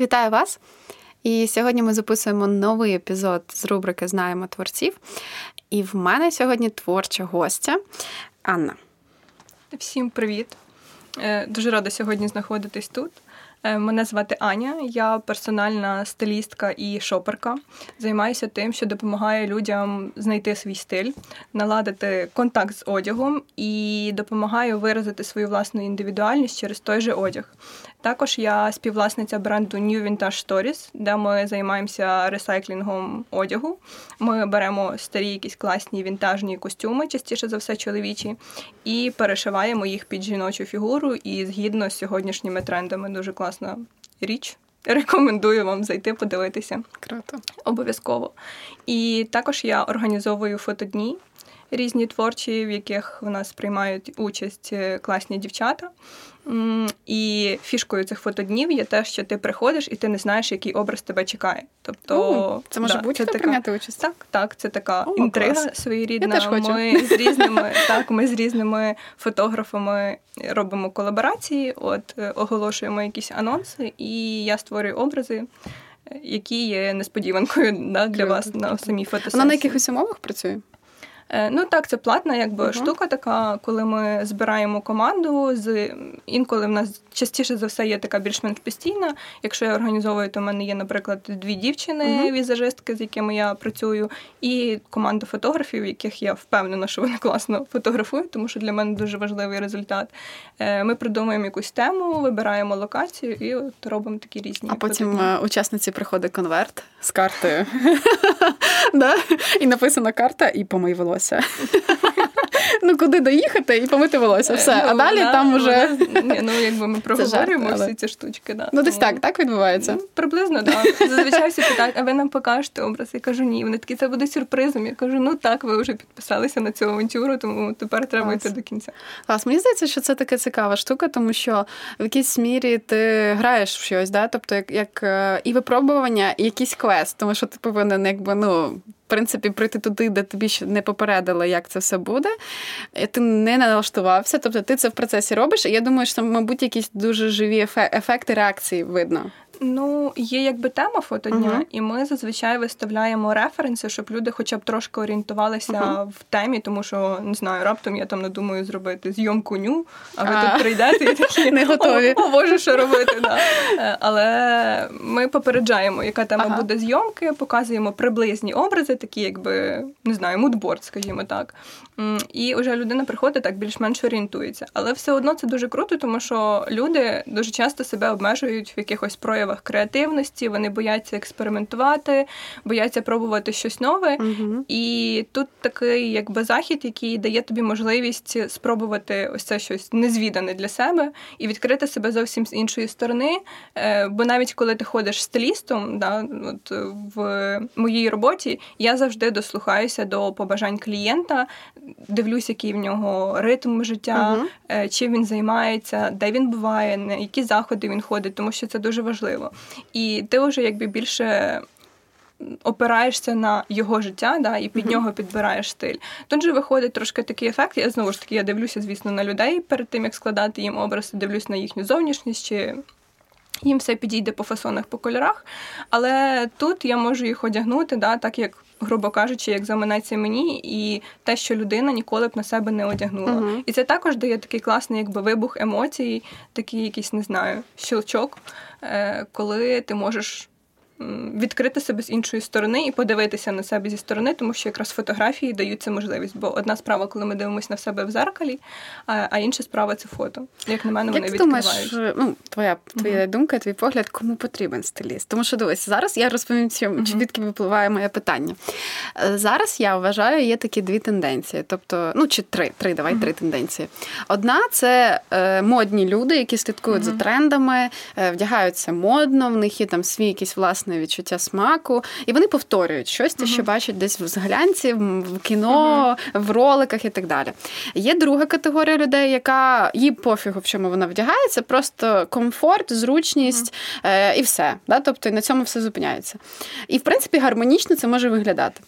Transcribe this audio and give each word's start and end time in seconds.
Вітаю 0.00 0.30
вас! 0.30 0.60
І 1.22 1.46
сьогодні 1.46 1.82
ми 1.82 1.94
записуємо 1.94 2.46
новий 2.46 2.94
епізод 2.94 3.42
з 3.48 3.64
рубрики 3.64 4.08
Знаємо 4.08 4.46
творців. 4.46 4.96
І 5.70 5.82
в 5.82 5.96
мене 5.96 6.30
сьогодні 6.30 6.70
творча 6.70 7.24
гостя 7.24 7.78
Анна. 8.42 8.74
Всім 9.78 10.10
привіт! 10.10 10.56
Е, 11.18 11.46
дуже 11.46 11.70
рада 11.70 11.90
сьогодні 11.90 12.28
знаходитись 12.28 12.88
тут. 12.88 13.10
Е, 13.64 13.78
мене 13.78 14.04
звати 14.04 14.36
Аня, 14.40 14.76
я 14.82 15.18
персональна 15.18 16.04
стилістка 16.04 16.74
і 16.76 17.00
шоперка. 17.00 17.56
Займаюся 17.98 18.46
тим, 18.46 18.72
що 18.72 18.86
допомагає 18.86 19.46
людям 19.46 20.12
знайти 20.16 20.56
свій 20.56 20.74
стиль, 20.74 21.12
наладити 21.52 22.28
контакт 22.32 22.76
з 22.76 22.84
одягом 22.86 23.42
і 23.56 24.10
допомагаю 24.14 24.78
виразити 24.78 25.24
свою 25.24 25.48
власну 25.48 25.84
індивідуальність 25.84 26.58
через 26.58 26.80
той 26.80 27.00
же 27.00 27.12
одяг. 27.12 27.54
Також 28.02 28.38
я 28.38 28.72
співвласниця 28.72 29.38
бренду 29.38 29.76
New 29.76 30.02
Vintage 30.02 30.46
Stories, 30.46 30.88
де 30.94 31.16
ми 31.16 31.46
займаємося 31.46 32.30
ресайклінгом 32.30 33.24
одягу. 33.30 33.78
Ми 34.18 34.46
беремо 34.46 34.98
старі 34.98 35.28
якісь 35.28 35.56
класні 35.56 36.02
вінтажні 36.02 36.56
костюми, 36.56 37.08
частіше 37.08 37.48
за 37.48 37.56
все 37.56 37.76
чоловічі, 37.76 38.36
і 38.84 39.12
перешиваємо 39.16 39.86
їх 39.86 40.04
під 40.04 40.22
жіночу 40.22 40.64
фігуру 40.64 41.14
і 41.14 41.46
згідно 41.46 41.90
з 41.90 41.96
сьогоднішніми 41.96 42.62
трендами. 42.62 43.08
Дуже 43.08 43.32
класна 43.32 43.76
річ. 44.20 44.56
Рекомендую 44.84 45.64
вам 45.64 45.84
зайти 45.84 46.14
подивитися. 46.14 46.82
Круто. 47.00 47.38
Обов'язково. 47.64 48.30
І 48.86 49.28
також 49.30 49.64
я 49.64 49.84
організовую 49.84 50.58
фотодні 50.58 51.16
різні 51.70 52.06
творчі, 52.06 52.66
в 52.66 52.70
яких 52.70 53.22
в 53.22 53.30
нас 53.30 53.52
приймають 53.52 54.12
участь 54.16 54.70
е, 54.72 54.98
класні 54.98 55.38
дівчата. 55.38 55.90
І 57.06 57.58
фішкою 57.62 58.04
цих 58.04 58.20
фотоднів 58.20 58.72
є 58.72 58.84
те, 58.84 59.04
що 59.04 59.24
ти 59.24 59.38
приходиш 59.38 59.88
і 59.92 59.96
ти 59.96 60.08
не 60.08 60.18
знаєш, 60.18 60.52
який 60.52 60.72
образ 60.72 61.02
тебе 61.02 61.24
чекає. 61.24 61.62
Тобто 61.82 62.62
це 62.68 62.80
може 62.80 62.94
да, 62.94 63.00
бути 63.00 63.24
така... 63.24 63.38
прийняти 63.38 63.72
участь. 63.72 64.00
Так, 64.00 64.26
так, 64.30 64.56
це 64.56 64.68
така 64.68 65.02
О, 65.02 65.14
інтрига 65.14 65.52
клас. 65.52 65.82
своєрідна. 65.82 66.34
Я 66.34 66.40
теж 66.40 66.48
хочу. 66.48 66.72
Ми 66.72 67.06
з 67.06 67.12
різними 67.12 67.72
так, 67.88 68.10
ми 68.10 68.26
з 68.26 68.32
різними 68.32 68.94
фотографами 69.18 70.16
робимо 70.50 70.90
колаборації, 70.90 71.72
от 71.72 72.14
е, 72.18 72.30
оголошуємо 72.30 73.02
якісь 73.02 73.30
анонси, 73.30 73.92
і 73.98 74.44
я 74.44 74.58
створюю 74.58 74.96
образи. 74.96 75.44
Які 76.22 76.66
є 76.68 76.94
несподіванкою 76.94 77.76
да, 77.92 78.06
для 78.06 78.24
вас 78.24 78.54
на 78.54 78.78
самій 78.78 79.04
фотосесії. 79.04 79.32
Вона 79.32 79.44
на 79.44 79.52
якихось 79.52 79.88
умовах 79.88 80.18
працює? 80.18 80.60
Е, 81.32 81.50
ну 81.50 81.64
так, 81.64 81.88
це 81.88 81.96
платна 81.96 82.36
якби 82.36 82.64
uh-huh. 82.64 82.72
штука 82.72 83.06
така, 83.06 83.58
коли 83.62 83.84
ми 83.84 84.20
збираємо 84.22 84.80
команду. 84.80 85.56
з 85.56 85.90
Інколи 86.26 86.66
в 86.66 86.68
нас 86.68 87.02
частіше 87.12 87.56
за 87.56 87.66
все 87.66 87.86
є 87.86 87.98
така 87.98 88.18
більш-менш 88.18 88.58
постійна. 88.58 89.14
Якщо 89.42 89.64
я 89.64 89.74
організовую, 89.74 90.28
то 90.28 90.40
в 90.40 90.42
мене 90.42 90.64
є, 90.64 90.74
наприклад, 90.74 91.20
дві 91.28 91.54
дівчини, 91.54 92.04
uh-huh. 92.04 92.32
візажистки, 92.32 92.96
з 92.96 93.00
якими 93.00 93.34
я 93.34 93.54
працюю, 93.54 94.10
і 94.40 94.80
команда 94.90 95.26
фотографів, 95.26 95.86
яких 95.86 96.22
я 96.22 96.32
впевнена, 96.32 96.86
що 96.86 97.02
вони 97.02 97.18
класно 97.18 97.66
фотографують, 97.72 98.30
тому 98.30 98.48
що 98.48 98.60
для 98.60 98.72
мене 98.72 98.94
дуже 98.94 99.18
важливий 99.18 99.60
результат. 99.60 100.08
Е, 100.58 100.84
ми 100.84 100.94
придумуємо 100.94 101.44
якусь 101.44 101.70
тему, 101.70 102.20
вибираємо 102.20 102.76
локацію 102.76 103.32
і 103.32 103.54
от 103.54 103.86
робимо 103.86 104.18
такі 104.18 104.40
різні. 104.40 104.70
А 104.72 104.74
потім 104.74 105.12
фотодні. 105.12 105.28
Е, 105.28 105.38
учасниці 105.38 105.90
приходить 105.90 106.32
конверт 106.32 106.82
з 107.00 107.10
картою. 107.10 107.66
І 109.60 109.66
написана 109.66 110.12
карта, 110.12 110.48
і 110.48 110.64
помий 110.64 110.94
волосся 110.94 111.21
волосся. 111.22 111.40
Ну, 112.82 112.96
куди 112.96 113.20
доїхати 113.20 113.76
і 113.76 113.86
помити 113.86 114.18
волосся. 114.18 114.54
Все. 114.54 114.84
А 114.86 114.92
ну, 114.92 114.98
далі 114.98 115.18
там 115.18 115.54
уже. 115.54 115.90
Ну, 116.42 116.52
якби 116.60 116.86
ми 116.86 117.00
проговорюємо 117.04 117.74
всі 117.74 117.94
ці 117.94 118.08
штучки. 118.08 118.56
Ну, 118.72 118.82
десь 118.82 118.96
так, 118.96 119.20
так 119.20 119.38
відбувається? 119.38 119.94
Ну, 119.98 120.08
приблизно, 120.14 120.62
так. 120.62 121.08
Зазвичай 121.08 121.50
всі 121.50 121.62
питають, 121.62 121.94
а 121.98 122.02
ви 122.02 122.14
нам 122.14 122.28
покажете 122.28 122.82
образ? 122.82 123.08
Я 123.12 123.20
кажу, 123.20 123.44
ні. 123.44 123.64
Вони 123.64 123.78
такі, 123.78 123.94
це 123.94 124.08
буде 124.08 124.26
сюрпризом. 124.26 124.86
Я 124.86 124.94
кажу, 124.94 125.20
ну 125.20 125.34
так, 125.34 125.64
ви 125.64 125.82
вже 125.82 125.92
підписалися 125.92 126.60
на 126.60 126.72
цю 126.72 126.84
авантюру, 126.84 127.36
тому 127.36 127.72
тепер 127.72 128.06
треба 128.06 128.34
йти 128.34 128.50
до 128.50 128.62
кінця. 128.62 128.92
Клас, 129.26 129.46
мені 129.46 129.58
здається, 129.58 129.86
що 129.86 130.00
це 130.00 130.14
така 130.14 130.36
цікава 130.36 130.76
штука, 130.76 131.08
тому 131.08 131.32
що 131.32 131.66
в 132.00 132.02
якійсь 132.02 132.38
мірі 132.38 132.78
ти 132.78 133.32
граєш 133.38 133.78
в 133.78 133.82
щось, 133.82 134.10
да? 134.10 134.28
тобто 134.28 134.54
як, 134.54 134.70
як 134.70 135.02
е, 135.02 135.40
і 135.44 135.52
випробування, 135.52 136.34
і 136.36 136.44
якийсь 136.44 136.74
квест, 136.74 137.16
тому 137.18 137.34
що 137.34 137.46
ти 137.46 137.56
повинен, 137.60 138.06
якби, 138.06 138.34
ну 138.34 138.80
принципі 139.06 139.50
прийти 139.50 139.78
туди, 139.78 140.10
де 140.10 140.22
тобі 140.22 140.48
ще 140.48 140.66
не 140.66 140.82
попередили, 140.82 141.48
як 141.48 141.68
це 141.68 141.78
все 141.78 141.98
буде. 141.98 142.28
Ти 143.10 143.20
не 143.20 143.58
налаштувався, 143.58 144.38
тобто 144.38 144.62
ти 144.62 144.76
це 144.76 144.88
в 144.88 144.92
процесі 144.92 145.34
робиш. 145.34 145.66
І 145.66 145.70
я 145.70 145.80
думаю, 145.80 146.06
що 146.06 146.24
мабуть, 146.24 146.62
якісь 146.62 146.90
дуже 146.94 147.28
живі 147.28 147.68
ефекти 147.76 148.34
реакції 148.34 148.84
видно. 148.84 149.30
Ну, 149.60 150.12
є 150.16 150.42
якби 150.42 150.68
тема 150.68 151.00
фотодня, 151.00 151.50
uh-huh. 151.50 151.66
і 151.70 151.80
ми 151.80 152.04
зазвичай 152.04 152.58
виставляємо 152.58 153.34
референси, 153.34 153.88
щоб 153.88 154.06
люди 154.10 154.30
хоча 154.30 154.56
б 154.56 154.64
трошки 154.64 155.00
орієнтувалися 155.00 155.72
uh-huh. 155.72 156.08
в 156.08 156.22
темі, 156.22 156.60
тому 156.60 156.82
що 156.82 157.18
не 157.22 157.34
знаю, 157.34 157.64
раптом 157.64 157.96
я 157.96 158.06
там 158.06 158.22
надумаю 158.22 158.64
зробити 158.64 159.12
зйомку 159.12 159.56
ню, 159.56 159.86
а 160.16 160.24
ви 160.24 160.30
uh-huh. 160.30 160.52
тут 160.52 160.60
прийдете 160.60 161.04
і 161.04 161.14
такі 161.14 161.50
не 161.50 161.64
готові. 161.64 162.12
О, 162.16 162.28
боже, 162.28 162.58
що 162.58 162.76
робити. 162.76 163.20
Да. 163.22 163.38
Е, 163.78 163.96
але 164.00 164.88
ми 165.00 165.28
попереджаємо, 165.28 166.04
яка 166.04 166.24
тема 166.24 166.48
буде 166.48 166.78
зйомки, 166.78 167.32
показуємо 167.32 167.92
приблизні 167.92 168.52
образи, 168.52 168.94
такі, 168.94 169.20
якби 169.20 169.84
не 170.04 170.14
знаю, 170.14 170.38
мудборд, 170.38 170.84
скажімо 170.84 171.24
так. 171.24 171.54
І 172.32 172.54
вже 172.54 172.76
людина 172.76 173.04
приходить 173.04 173.42
так 173.42 173.56
більш-менш 173.56 174.04
орієнтується. 174.04 174.66
Але 174.72 174.92
все 174.92 175.12
одно 175.12 175.34
це 175.34 175.46
дуже 175.46 175.68
круто, 175.68 175.96
тому 175.96 176.20
що 176.20 176.66
люди 176.70 177.24
дуже 177.26 177.50
часто 177.50 177.84
себе 177.84 178.10
обмежують 178.10 178.74
в 178.76 178.78
якихось 178.78 179.16
проявах 179.16 179.41
проявах 179.42 179.60
креативності, 179.60 180.48
вони 180.48 180.68
бояться 180.68 181.16
експериментувати, 181.16 182.26
бояться 182.64 183.02
пробувати 183.02 183.52
щось 183.52 183.80
нове. 183.80 184.16
Угу. 184.20 184.64
І 184.68 185.26
тут 185.32 185.46
такий 185.60 186.12
якби 186.12 186.44
захід, 186.44 186.80
який 186.84 187.18
дає 187.18 187.42
тобі 187.42 187.62
можливість 187.62 188.50
спробувати 188.50 189.30
ось 189.34 189.44
це 189.44 189.58
щось 189.58 189.92
незвідане 189.92 190.54
для 190.54 190.68
себе 190.68 191.12
і 191.38 191.48
відкрити 191.48 191.86
себе 191.86 192.12
зовсім 192.12 192.46
з 192.46 192.52
іншої 192.52 192.88
сторони. 192.88 193.38
Е, 193.74 194.08
бо 194.08 194.24
навіть 194.24 194.54
коли 194.54 194.74
ти 194.74 194.84
ходиш 194.84 195.22
стилістом, 195.22 195.98
да, 195.98 196.24
от 196.44 196.70
в 197.16 197.60
моїй 197.76 198.08
роботі 198.08 198.60
я 198.78 198.96
завжди 198.96 199.30
дослухаюся 199.30 200.04
до 200.04 200.32
побажань 200.32 200.78
клієнта, 200.78 201.46
дивлюсь, 202.08 202.48
який 202.48 202.72
в 202.72 202.76
нього 202.76 203.40
ритм 203.40 203.84
життя, 203.84 204.36
угу. 204.38 204.88
чим 204.90 205.12
він 205.12 205.24
займається, 205.24 206.10
де 206.10 206.30
він 206.30 206.50
буває, 206.50 206.96
на 206.96 207.14
які 207.14 207.42
заходи 207.42 207.88
він 207.88 208.00
ходить, 208.00 208.34
тому 208.34 208.52
що 208.52 208.66
це 208.66 208.78
дуже 208.78 209.02
важливо 209.02 209.31
важливо. 209.36 209.52
І 209.92 210.24
ти 210.28 210.40
вже 210.40 210.62
якби 210.62 210.86
більше. 210.86 211.60
Опираєшся 212.64 213.34
на 213.34 213.64
його 213.68 214.00
життя, 214.00 214.38
да, 214.40 214.56
і 214.56 214.68
під 214.68 214.86
нього 214.86 215.12
підбираєш 215.12 215.70
стиль. 215.70 215.94
Тут 216.28 216.42
же 216.42 216.52
виходить 216.52 216.92
трошки 216.92 217.22
такий 217.22 217.48
ефект. 217.48 217.78
Я 217.78 217.90
знову 217.90 218.12
ж 218.12 218.20
таки 218.20 218.34
я 218.34 218.42
дивлюся, 218.42 218.80
звісно, 218.82 219.10
на 219.10 219.24
людей 219.24 219.60
перед 219.60 219.88
тим, 219.88 220.04
як 220.04 220.14
складати 220.14 220.62
їм 220.62 220.78
образ, 220.78 221.10
дивлюсь 221.12 221.48
на 221.48 221.56
їхню 221.56 221.84
зовнішність, 221.84 222.46
чи 222.46 222.74
їм 223.62 223.78
все 223.78 223.94
підійде 223.94 224.32
по 224.32 224.44
фасонах, 224.44 224.84
по 224.86 224.98
кольорах. 224.98 225.46
Але 225.90 226.48
тут 226.56 226.84
я 226.84 226.96
можу 226.96 227.24
їх 227.24 227.44
одягнути, 227.44 227.96
да, 227.96 228.16
так 228.16 228.38
як 228.38 228.61
грубо 228.82 229.10
кажучи, 229.10 229.50
як 229.50 229.64
заманеться 229.64 230.16
мені, 230.16 230.60
і 230.64 231.02
те, 231.24 231.36
що 231.36 231.54
людина 231.54 231.92
ніколи 231.92 232.28
б 232.28 232.32
на 232.34 232.42
себе 232.42 232.72
не 232.72 232.86
одягнула. 232.86 233.32
Uh-huh. 233.32 233.62
І 233.66 233.72
це 233.72 233.84
також 233.84 234.16
дає 234.16 234.38
такий 234.38 234.60
класний, 234.60 234.98
якби 234.98 235.20
вибух 235.20 235.56
емоцій, 235.60 236.22
такий 236.52 236.82
якийсь, 236.82 237.12
не 237.12 237.22
знаю, 237.22 237.62
щелчок, 237.76 238.38
е, 238.82 239.26
коли 239.32 239.80
ти 239.80 239.94
можеш 239.94 240.48
відкрити 241.34 241.80
себе 241.80 242.02
з 242.02 242.10
іншої 242.10 242.40
сторони 242.40 242.86
і 242.86 242.90
подивитися 242.90 243.52
на 243.52 243.62
себе 243.62 243.90
зі 243.90 243.96
сторони, 243.96 244.34
тому 244.34 244.54
що 244.54 244.68
якраз 244.68 244.88
фотографії 244.88 245.52
дають 245.52 245.82
цю 245.82 245.90
можливість. 245.90 246.36
Бо 246.36 246.54
одна 246.54 246.76
справа, 246.76 247.06
коли 247.06 247.24
ми 247.24 247.34
дивимося 247.34 247.66
на 247.70 247.76
себе 247.76 248.04
в 248.04 248.10
зеркалі, 248.10 248.58
а 249.06 249.38
інша 249.38 249.62
справа 249.62 249.94
це 249.94 250.08
фото. 250.08 250.46
Як 250.66 250.84
на 250.84 250.90
мене, 250.90 251.12
вони 251.12 251.26
Як 251.26 251.34
відкривають. 251.34 251.90
думаєш, 251.90 252.14
ну, 252.16 252.36
Твоя 252.48 252.76
твоя 252.96 253.26
uh-huh. 253.26 253.30
думка, 253.30 253.58
твій 253.58 253.72
погляд, 253.72 254.08
кому 254.08 254.36
потрібен 254.36 254.82
стиліст? 254.82 255.28
Тому 255.28 255.44
що 255.44 255.56
дивись, 255.56 255.88
зараз 255.88 256.16
я 256.16 256.28
розповім, 256.28 256.68
uh-huh. 256.68 257.06
звідки 257.06 257.40
випливає 257.40 257.90
моє 257.90 258.08
питання. 258.08 258.54
Е, 259.24 259.38
зараз 259.38 259.80
я 259.80 259.96
вважаю, 259.96 260.44
є 260.44 260.56
такі 260.56 260.82
дві 260.82 260.98
тенденції. 260.98 261.64
Тобто, 261.66 262.12
ну 262.16 262.26
чи 262.26 262.42
три, 262.42 262.70
три, 262.76 262.94
давай 262.94 263.14
uh-huh. 263.14 263.20
три 263.20 263.32
тенденції. 263.32 263.88
Одна 264.28 264.60
це 264.70 265.20
е, 265.30 265.62
модні 265.62 266.06
люди, 266.06 266.36
які 266.36 266.56
слідкують 266.56 267.04
за 267.04 267.12
трендами, 267.12 267.90
е, 268.16 268.30
вдягаються 268.30 268.92
модно, 268.92 269.50
в 269.50 269.56
них 269.56 269.80
є 269.80 269.86
там 269.86 270.04
свій 270.04 270.26
якийсь 270.26 270.56
власний 270.56 270.91
власне 270.92 270.98
відчуття 270.98 271.38
смаку, 271.38 272.02
і 272.26 272.32
вони 272.32 272.46
повторюють 272.46 273.08
щось, 273.08 273.34
те, 273.34 273.46
що 273.46 273.62
бачать 273.62 273.98
десь 273.98 274.20
в 274.20 274.26
зглянці, 274.26 274.92
в 274.92 275.38
кіно, 275.42 276.16
в 276.34 276.50
роликах 276.50 277.04
і 277.04 277.10
так 277.10 277.26
далі. 277.26 277.52
Є 277.94 278.14
друга 278.14 278.46
категорія 278.46 278.96
людей, 278.96 279.30
яка 279.30 279.90
їй 279.94 280.12
пофігу, 280.12 280.60
в 280.60 280.64
чому 280.64 280.90
вона 280.90 281.06
вдягається, 281.06 281.62
просто 281.62 282.26
комфорт, 282.30 282.92
зручність 282.92 283.74
е, 284.04 284.36
і 284.38 284.42
все. 284.42 284.74
Да? 284.88 285.00
Тобто 285.00 285.30
на 285.30 285.40
цьому 285.40 285.62
все 285.62 285.80
зупиняється. 285.80 286.38
І 286.88 286.98
в 286.98 287.00
принципі 287.00 287.38
гармонічно 287.38 287.96
це 287.96 288.06
може 288.06 288.28
виглядати. 288.28 288.80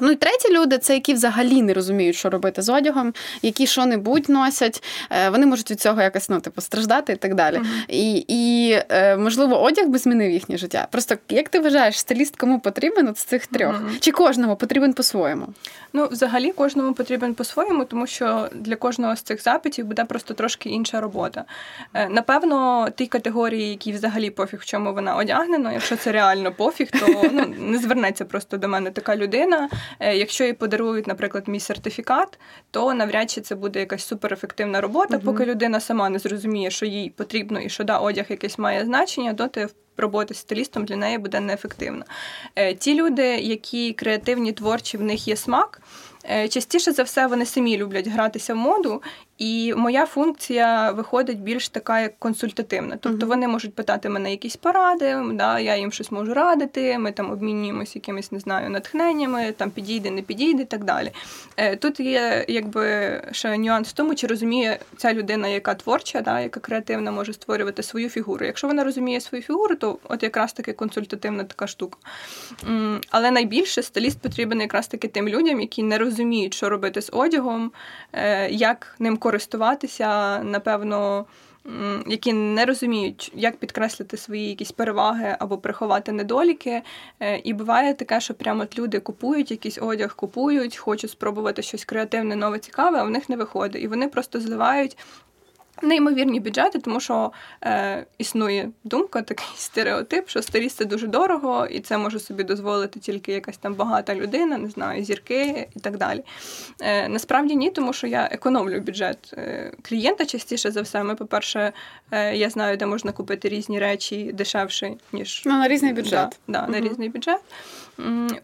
Ну 0.00 0.10
і 0.10 0.16
треті 0.16 0.52
люди 0.52 0.78
це 0.78 0.94
які 0.94 1.14
взагалі 1.14 1.62
не 1.62 1.74
розуміють, 1.74 2.16
що 2.16 2.30
робити 2.30 2.62
з 2.62 2.68
одягом, 2.68 3.14
які 3.42 3.66
що-небудь 3.66 4.28
носять. 4.28 4.82
Е, 5.10 5.30
вони 5.30 5.46
можуть 5.46 5.70
від 5.70 5.80
цього 5.80 6.02
якось 6.02 6.28
ну, 6.28 6.40
типу, 6.40 6.60
страждати 6.60 7.12
і 7.12 7.16
так 7.16 7.34
далі. 7.34 7.56
Uh-huh. 7.56 7.84
І, 7.88 8.24
і 8.28 8.72
е, 8.88 9.16
можливо, 9.16 9.62
одяг 9.62 9.88
би 9.88 9.98
змінив 9.98 10.30
їхнє 10.30 10.56
життя. 10.56 10.88
Просто 10.90 11.16
як 11.28 11.48
ти 11.48 11.60
вважаєш, 11.60 11.98
стиліст 11.98 12.36
кому 12.36 12.60
потрібен 12.60 13.08
от 13.08 13.18
з 13.18 13.24
цих 13.24 13.46
трьох? 13.46 13.74
Uh-huh. 13.74 14.00
Чи 14.00 14.10
кожному 14.10 14.56
потрібен 14.56 14.92
по-своєму? 14.92 15.46
Ну, 15.92 16.08
взагалі, 16.10 16.52
кожному 16.52 16.94
потрібен 16.94 17.34
по-своєму, 17.34 17.84
тому 17.84 18.06
що 18.06 18.48
для 18.52 18.76
кожного 18.76 19.16
з 19.16 19.22
цих 19.22 19.42
запитів 19.42 19.86
буде 19.86 20.04
просто 20.04 20.34
трошки 20.34 20.68
інша 20.68 21.00
робота. 21.00 21.44
Е, 21.94 22.08
напевно, 22.08 22.88
ті 22.96 23.06
категорії, 23.06 23.70
які 23.70 23.92
взагалі 23.92 24.30
пофіг, 24.30 24.60
в 24.60 24.64
чому 24.64 24.92
вона 24.92 25.16
одягнена, 25.16 25.72
якщо 25.72 25.96
це 25.96 26.12
реально 26.12 26.52
пофіг, 26.52 26.90
то 26.90 27.30
ну, 27.32 27.54
не 27.58 27.78
звернеться 27.78 28.24
просто 28.24 28.56
до 28.56 28.68
мене 28.68 28.90
така 28.90 29.16
людина. 29.16 29.68
Е, 30.00 30.16
якщо 30.16 30.44
їй 30.44 30.52
подарують, 30.52 31.06
наприклад, 31.06 31.48
мій 31.48 31.60
сертифікат, 31.60 32.38
то 32.70 32.94
навряд 32.94 33.30
чи 33.30 33.40
це 33.40 33.54
буде 33.54 33.80
якась 33.80 34.06
суперефективна 34.06 34.80
робота, 34.80 35.16
угу. 35.16 35.24
поки 35.24 35.44
людина 35.44 35.80
сама 35.80 36.08
не 36.10 36.18
зрозуміє, 36.18 36.70
що 36.70 36.86
їй 36.86 37.10
потрібно 37.10 37.60
і 37.60 37.68
що 37.68 37.84
да, 37.84 37.98
одяг 37.98 38.26
якесь 38.28 38.58
має 38.58 38.84
значення, 38.84 39.32
доти 39.32 39.68
роботи 39.96 40.34
з 40.34 40.38
стилістом 40.38 40.84
для 40.84 40.96
неї 40.96 41.18
буде 41.18 41.40
неефективна. 41.40 42.04
Е, 42.56 42.74
ті 42.74 42.94
люди, 42.94 43.22
які 43.26 43.92
креативні, 43.92 44.52
творчі, 44.52 44.96
в 44.96 45.02
них 45.02 45.28
є 45.28 45.36
смак. 45.36 45.82
Е, 46.30 46.48
частіше 46.48 46.92
за 46.92 47.02
все 47.02 47.26
вони 47.26 47.46
самі 47.46 47.76
люблять 47.76 48.08
гратися 48.08 48.54
в 48.54 48.56
моду, 48.56 49.02
і 49.40 49.74
моя 49.76 50.06
функція 50.06 50.90
виходить 50.90 51.40
більш 51.40 51.68
така 51.68 52.00
як 52.00 52.18
консультативна. 52.18 52.98
Тобто 53.00 53.26
вони 53.26 53.48
можуть 53.48 53.74
питати 53.74 54.08
мене 54.08 54.30
якісь 54.30 54.56
поради, 54.56 55.16
да, 55.32 55.58
я 55.58 55.76
їм 55.76 55.92
щось 55.92 56.12
можу 56.12 56.34
радити, 56.34 56.98
ми 56.98 57.12
там 57.12 57.30
обмінюємося 57.30 57.92
якимись, 57.94 58.32
не 58.32 58.40
знаю, 58.40 58.70
натхненнями, 58.70 59.52
там 59.52 59.70
підійде, 59.70 60.10
не 60.10 60.22
підійде 60.22 60.62
і 60.62 60.64
так 60.64 60.84
далі. 60.84 61.12
Е, 61.56 61.76
тут 61.76 62.00
є 62.00 62.44
якби 62.48 63.12
ще 63.32 63.58
нюанс 63.58 63.88
в 63.88 63.92
тому, 63.92 64.14
чи 64.14 64.26
розуміє 64.26 64.78
ця 64.96 65.14
людина, 65.14 65.48
яка 65.48 65.74
творча, 65.74 66.20
да, 66.20 66.40
яка 66.40 66.60
креативна, 66.60 67.10
може 67.10 67.32
створювати 67.32 67.82
свою 67.82 68.08
фігуру. 68.08 68.46
Якщо 68.46 68.66
вона 68.66 68.84
розуміє 68.84 69.20
свою 69.20 69.44
фігуру, 69.44 69.74
то 69.74 69.98
от 70.08 70.22
якраз 70.22 70.52
таки 70.52 70.72
консультативна 70.72 71.44
така 71.44 71.66
штука. 71.66 71.98
Але 73.10 73.30
найбільше 73.30 73.82
стиліст 73.82 74.20
потрібен 74.20 74.60
якраз 74.60 74.88
таки 74.88 75.08
тим 75.08 75.28
людям, 75.28 75.60
які 75.60 75.82
не 75.82 75.98
розуміють, 75.98 76.54
що 76.54 76.68
робити 76.68 77.02
з 77.02 77.10
одягом, 77.12 77.72
е, 78.12 78.50
як 78.50 78.96
ним 78.98 79.16
користуватися 79.16 79.29
користуватися, 79.30 80.38
напевно, 80.42 81.24
які 82.06 82.32
не 82.32 82.64
розуміють, 82.64 83.32
як 83.34 83.56
підкреслити 83.56 84.16
свої 84.16 84.48
якісь 84.48 84.72
переваги 84.72 85.36
або 85.38 85.58
приховати 85.58 86.12
недоліки. 86.12 86.82
Е, 87.20 87.38
і 87.44 87.52
буває 87.52 87.94
таке, 87.94 88.20
що 88.20 88.34
прямо 88.34 88.62
от 88.62 88.78
люди 88.78 89.00
купують 89.00 89.50
якийсь 89.50 89.78
одяг, 89.82 90.16
купують, 90.16 90.76
хочуть 90.76 91.10
спробувати 91.10 91.62
щось 91.62 91.84
креативне, 91.84 92.36
нове, 92.36 92.58
цікаве, 92.58 92.98
а 92.98 93.04
в 93.04 93.10
них 93.10 93.28
не 93.28 93.36
виходить. 93.36 93.82
І 93.82 93.88
вони 93.88 94.08
просто 94.08 94.40
зливають 94.40 94.96
Неймовірні 95.82 96.40
бюджети, 96.40 96.78
тому 96.78 97.00
що 97.00 97.32
е, 97.64 98.06
існує 98.18 98.70
думка, 98.84 99.22
такий 99.22 99.46
стереотип, 99.56 100.28
що 100.28 100.42
старість 100.42 100.76
це 100.76 100.84
дуже 100.84 101.06
дорого, 101.06 101.66
і 101.66 101.80
це 101.80 101.98
може 101.98 102.20
собі 102.20 102.44
дозволити 102.44 103.00
тільки 103.00 103.32
якась 103.32 103.56
там 103.56 103.74
багата 103.74 104.14
людина, 104.14 104.58
не 104.58 104.68
знаю, 104.68 105.04
зірки 105.04 105.68
і 105.76 105.80
так 105.80 105.96
далі. 105.96 106.24
Е, 106.80 107.08
Насправді 107.08 107.56
ні, 107.56 107.70
тому 107.70 107.92
що 107.92 108.06
я 108.06 108.28
економлю 108.32 108.80
бюджет 108.80 109.34
е, 109.38 109.72
клієнта 109.82 110.26
частіше 110.26 110.70
за 110.70 110.82
все. 110.82 111.02
Ми, 111.02 111.14
по-перше, 111.14 111.72
е, 112.10 112.36
я 112.36 112.50
знаю, 112.50 112.76
де 112.76 112.86
можна 112.86 113.12
купити 113.12 113.48
різні 113.48 113.78
речі 113.78 114.32
дешевше, 114.32 114.94
ніж 115.12 115.42
ну, 115.46 115.52
на 115.52 115.68
різний 115.68 115.92
бюджет. 115.92 116.38
Да, 116.48 116.58
да, 116.58 116.62
угу. 116.62 116.72
На 116.72 116.80
різний 116.80 117.08
бюджет. 117.08 117.40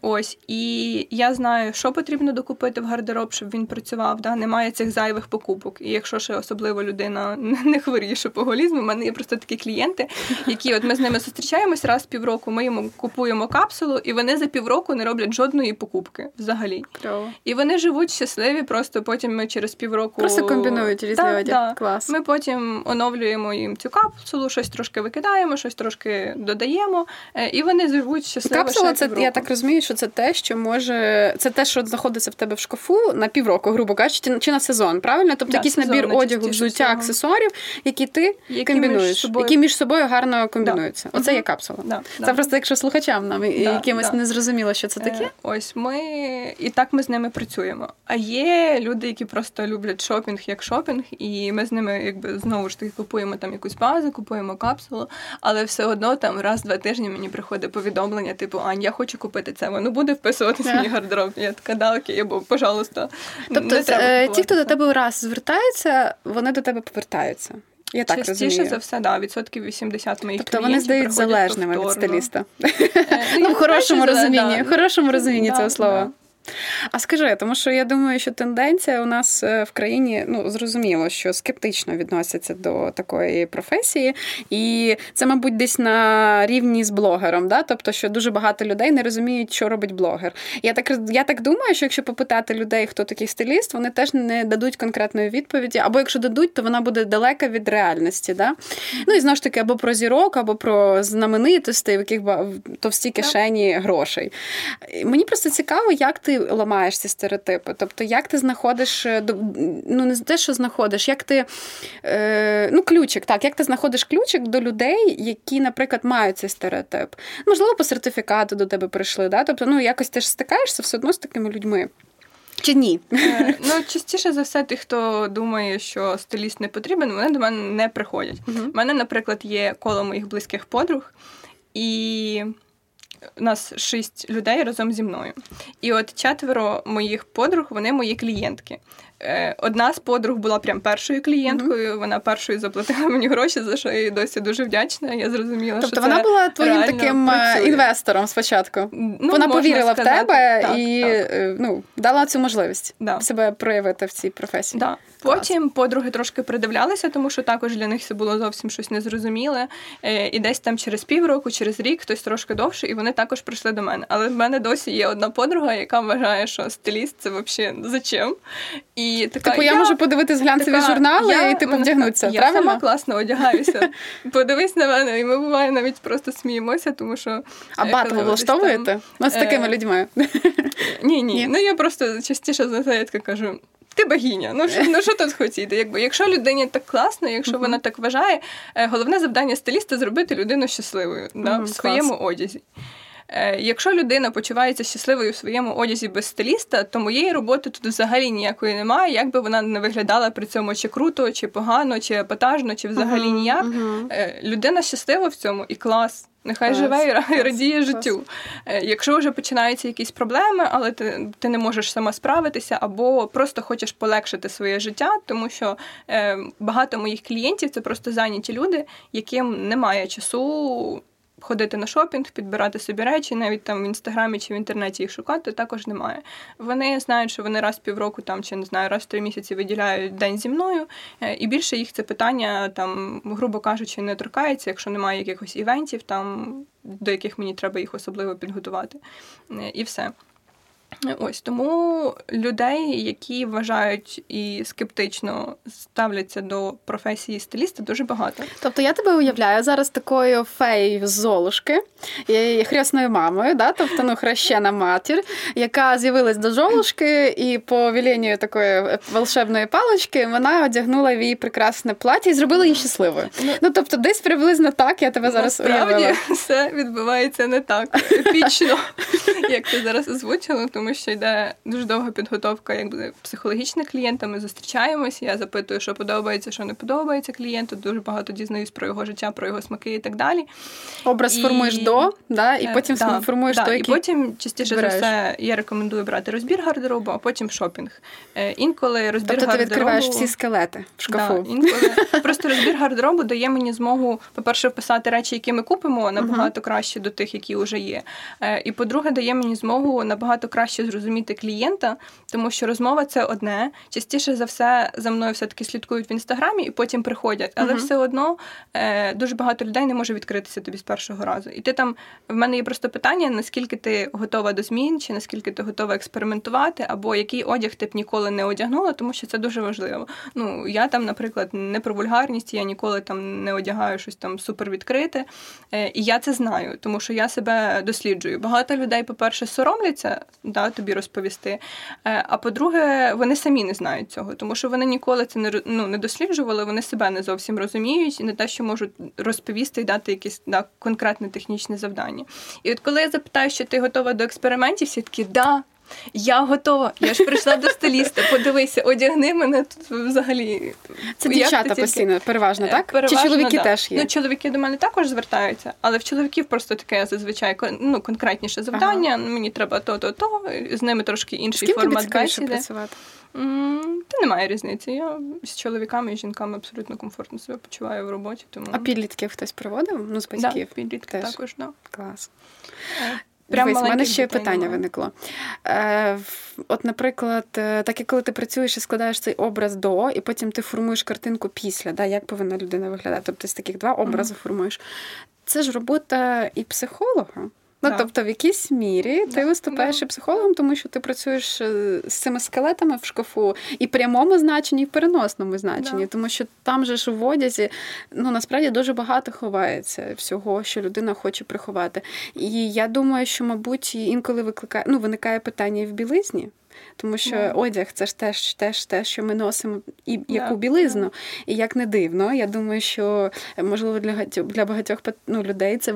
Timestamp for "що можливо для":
412.81-414.25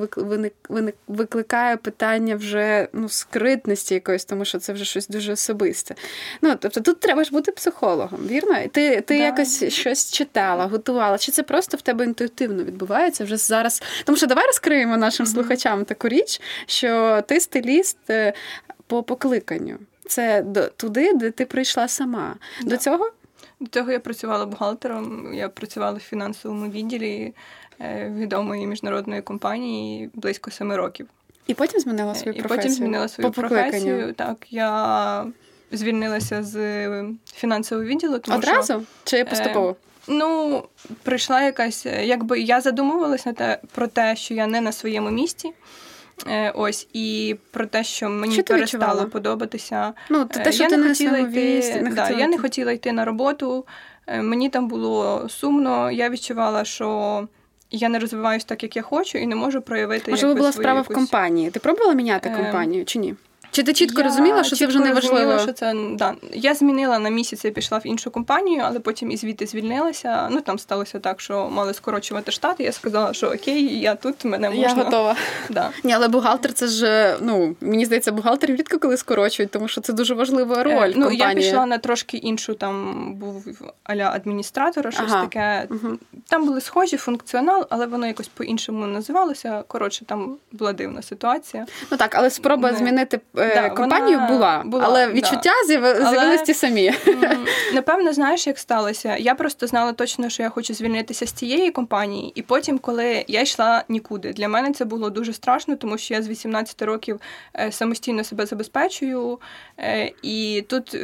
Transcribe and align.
викликає 1.07 1.77
питання 1.77 2.35
вже 2.35 2.87
ну, 2.93 3.09
скритності 3.09 3.93
якоїсь, 3.93 4.25
тому 4.25 4.45
що 4.45 4.59
це 4.59 4.73
вже 4.73 4.85
щось 4.85 5.07
дуже 5.07 5.33
особисте. 5.33 5.95
Ну, 6.41 6.55
Тобто 6.59 6.81
тут 6.81 6.99
треба 6.99 7.23
ж 7.23 7.31
бути 7.31 7.51
психологом, 7.51 8.19
вірно? 8.27 8.55
Ти 8.71 9.01
ти 9.01 9.13
yeah. 9.13 9.23
якось 9.23 9.63
щось 9.73 10.11
читала, 10.11 10.65
готувала, 10.65 11.17
чи 11.17 11.31
це 11.31 11.43
просто 11.43 11.77
в 11.77 11.81
тебе 11.81 12.05
інтуїтивно 12.05 12.63
відбувається 12.63 13.23
вже 13.23 13.37
зараз? 13.37 13.83
Тому 14.05 14.17
що 14.17 14.27
давай 14.27 14.45
розкриємо 14.45 14.97
нашим 14.97 15.25
mm-hmm. 15.25 15.33
слухачам 15.33 15.85
таку 15.85 16.07
річ, 16.07 16.41
що 16.65 17.21
ти 17.27 17.39
стиліст 17.39 17.97
е, 18.09 18.33
по 18.87 19.03
покликанню 19.03 19.77
це 20.11 20.41
до 20.41 20.67
туди, 20.67 21.13
де 21.13 21.31
ти 21.31 21.45
прийшла 21.45 21.87
сама. 21.87 22.35
Да. 22.61 22.69
До 22.69 22.77
цього? 22.77 23.11
До 23.59 23.67
цього 23.67 23.91
я 23.91 23.99
працювала 23.99 24.45
бухгалтером, 24.45 25.33
я 25.33 25.49
працювала 25.49 25.97
в 25.97 26.01
фінансовому 26.01 26.69
відділі 26.69 27.33
е, 27.81 28.13
відомої 28.17 28.67
міжнародної 28.67 29.21
компанії 29.21 30.09
близько 30.13 30.51
семи 30.51 30.75
років. 30.77 31.07
І 31.47 31.53
потім 31.53 31.79
змінила 31.79 32.15
свою 32.15 32.37
професію? 32.37 32.55
І 32.55 32.57
потім 32.57 32.71
змінила 32.71 33.07
свою 33.07 33.31
По 33.31 33.41
професію. 33.41 34.13
Так, 34.13 34.47
я 34.49 35.25
звільнилася 35.71 36.43
з 36.43 36.53
фінансового 37.33 37.87
відділу. 37.87 38.19
Тому 38.19 38.37
Одразу? 38.37 38.73
Що, 38.73 38.81
Чи 39.03 39.17
е, 39.17 39.25
поступово? 39.25 39.69
Е, 39.69 39.75
ну, 40.07 40.63
прийшла 41.03 41.41
якась, 41.41 41.85
якби 41.85 42.39
я 42.39 42.61
задумувалася 42.61 43.33
те 43.33 43.59
про 43.71 43.87
те, 43.87 44.15
що 44.15 44.33
я 44.33 44.47
не 44.47 44.61
на 44.61 44.71
своєму 44.71 45.09
місці. 45.09 45.51
Е, 46.27 46.51
ось 46.51 46.87
і 46.93 47.35
про 47.51 47.65
те, 47.65 47.83
що 47.83 48.09
мені 48.09 48.33
що 48.33 48.43
перестало 48.43 49.05
подобатися. 49.05 49.93
Ну, 50.09 50.25
те, 50.25 50.43
е, 50.49 50.51
що 50.51 50.63
я 50.63 50.69
ти 50.69 50.77
не 50.77 50.89
хотіла 50.89 51.17
йти. 51.17 51.81
Не 51.81 51.89
да, 51.89 52.01
хотіла 52.01 52.19
я 52.19 52.27
не 52.27 52.37
хотіла 52.37 52.71
йти 52.71 52.91
на 52.91 53.05
роботу. 53.05 53.65
Е, 54.07 54.21
мені 54.21 54.49
там 54.49 54.67
було 54.67 55.27
сумно. 55.29 55.91
Я 55.91 56.09
відчувала, 56.09 56.65
що 56.65 57.27
я 57.71 57.89
не 57.89 57.99
розвиваюся 57.99 58.45
так, 58.45 58.63
як 58.63 58.75
я 58.75 58.81
хочу, 58.81 59.17
і 59.17 59.27
не 59.27 59.35
можу 59.35 59.61
проявити. 59.61 60.11
Можливо, 60.11 60.35
була 60.35 60.51
справа 60.51 60.79
якусь... 60.79 60.95
в 60.95 60.99
компанії. 60.99 61.51
Ти 61.51 61.59
пробувала 61.59 61.93
міняти 61.93 62.29
компанію 62.29 62.85
чи 62.85 62.99
ні? 62.99 63.15
Чи 63.51 63.63
ти 63.63 63.73
чітко 63.73 64.01
я 64.01 64.07
розуміла, 64.07 64.43
що 64.43 64.55
чітко 64.55 64.73
це 64.73 64.79
вже 64.79 64.87
не 64.87 64.93
важливо? 64.93 65.39
що 65.39 65.53
це 65.53 65.73
да. 65.91 66.13
Я 66.33 66.53
змінила 66.53 66.99
на 66.99 67.09
місяць, 67.09 67.45
я 67.45 67.51
пішла 67.51 67.77
в 67.77 67.87
іншу 67.87 68.11
компанію, 68.11 68.63
але 68.65 68.79
потім 68.79 69.11
і 69.11 69.17
звідти 69.17 69.45
звільнилася. 69.45 70.29
Ну 70.31 70.41
там 70.41 70.59
сталося 70.59 70.99
так, 70.99 71.21
що 71.21 71.49
мали 71.49 71.73
скорочувати 71.73 72.31
штат. 72.31 72.59
і 72.59 72.63
Я 72.63 72.71
сказала, 72.71 73.13
що 73.13 73.27
окей, 73.27 73.79
я 73.79 73.95
тут 73.95 74.25
мене 74.25 74.49
можна. 74.49 74.67
Я 74.67 74.73
готова. 74.73 75.15
Да. 75.49 75.69
Ні, 75.83 75.93
але 75.93 76.07
бухгалтер 76.07 76.53
це 76.53 76.67
ж 76.67 77.15
ну 77.21 77.55
мені 77.61 77.85
здається, 77.85 78.11
бухгалтер 78.11 78.49
рідко 78.49 78.79
коли 78.79 78.97
скорочують, 78.97 79.51
тому 79.51 79.67
що 79.67 79.81
це 79.81 79.93
дуже 79.93 80.13
важлива 80.13 80.63
роль. 80.63 80.71
Е, 80.71 80.93
ну 80.95 81.07
компанії. 81.07 81.19
я 81.19 81.33
пішла 81.33 81.65
на 81.65 81.77
трошки 81.77 82.17
іншу. 82.17 82.53
Там 82.53 83.05
був 83.13 83.45
аля 83.83 84.11
адміністратора, 84.15 84.91
щось 84.91 85.11
ага. 85.11 85.21
таке. 85.21 85.67
Угу. 85.69 85.97
Там 86.29 86.45
були 86.45 86.61
схожі 86.61 86.97
функціонал, 86.97 87.67
але 87.69 87.85
воно 87.85 88.07
якось 88.07 88.27
по-іншому 88.27 88.85
називалося. 88.85 89.63
Коротше, 89.67 90.05
там 90.05 90.37
була 90.51 90.73
дивна 90.73 91.01
ситуація. 91.01 91.65
Ну 91.91 91.97
так, 91.97 92.15
але 92.15 92.29
спроба 92.29 92.71
не... 92.71 92.77
змінити. 92.77 93.19
Е, 93.41 93.55
да, 93.55 93.69
компанію 93.69 94.19
була, 94.19 94.61
була, 94.65 94.83
але 94.85 95.07
відчуття 95.07 95.51
да. 95.61 95.67
з'явилися 95.67 96.43
ті 96.43 96.53
самі. 96.53 96.93
Напевно, 97.73 98.13
знаєш, 98.13 98.47
як 98.47 98.59
сталося? 98.59 99.17
Я 99.17 99.35
просто 99.35 99.67
знала 99.67 99.93
точно, 99.93 100.29
що 100.29 100.43
я 100.43 100.49
хочу 100.49 100.73
звільнитися 100.73 101.27
з 101.27 101.31
цієї 101.31 101.71
компанії, 101.71 102.31
і 102.35 102.41
потім, 102.41 102.79
коли 102.79 103.25
я 103.27 103.41
йшла 103.41 103.83
нікуди, 103.89 104.33
для 104.33 104.47
мене 104.47 104.71
це 104.71 104.85
було 104.85 105.09
дуже 105.09 105.33
страшно, 105.33 105.75
тому 105.75 105.97
що 105.97 106.13
я 106.13 106.21
з 106.21 106.27
18 106.27 106.81
років 106.81 107.19
е, 107.55 107.71
самостійно 107.71 108.23
себе 108.23 108.45
забезпечую, 108.45 109.39
е, 109.79 110.11
і 110.21 110.65
тут 110.67 110.97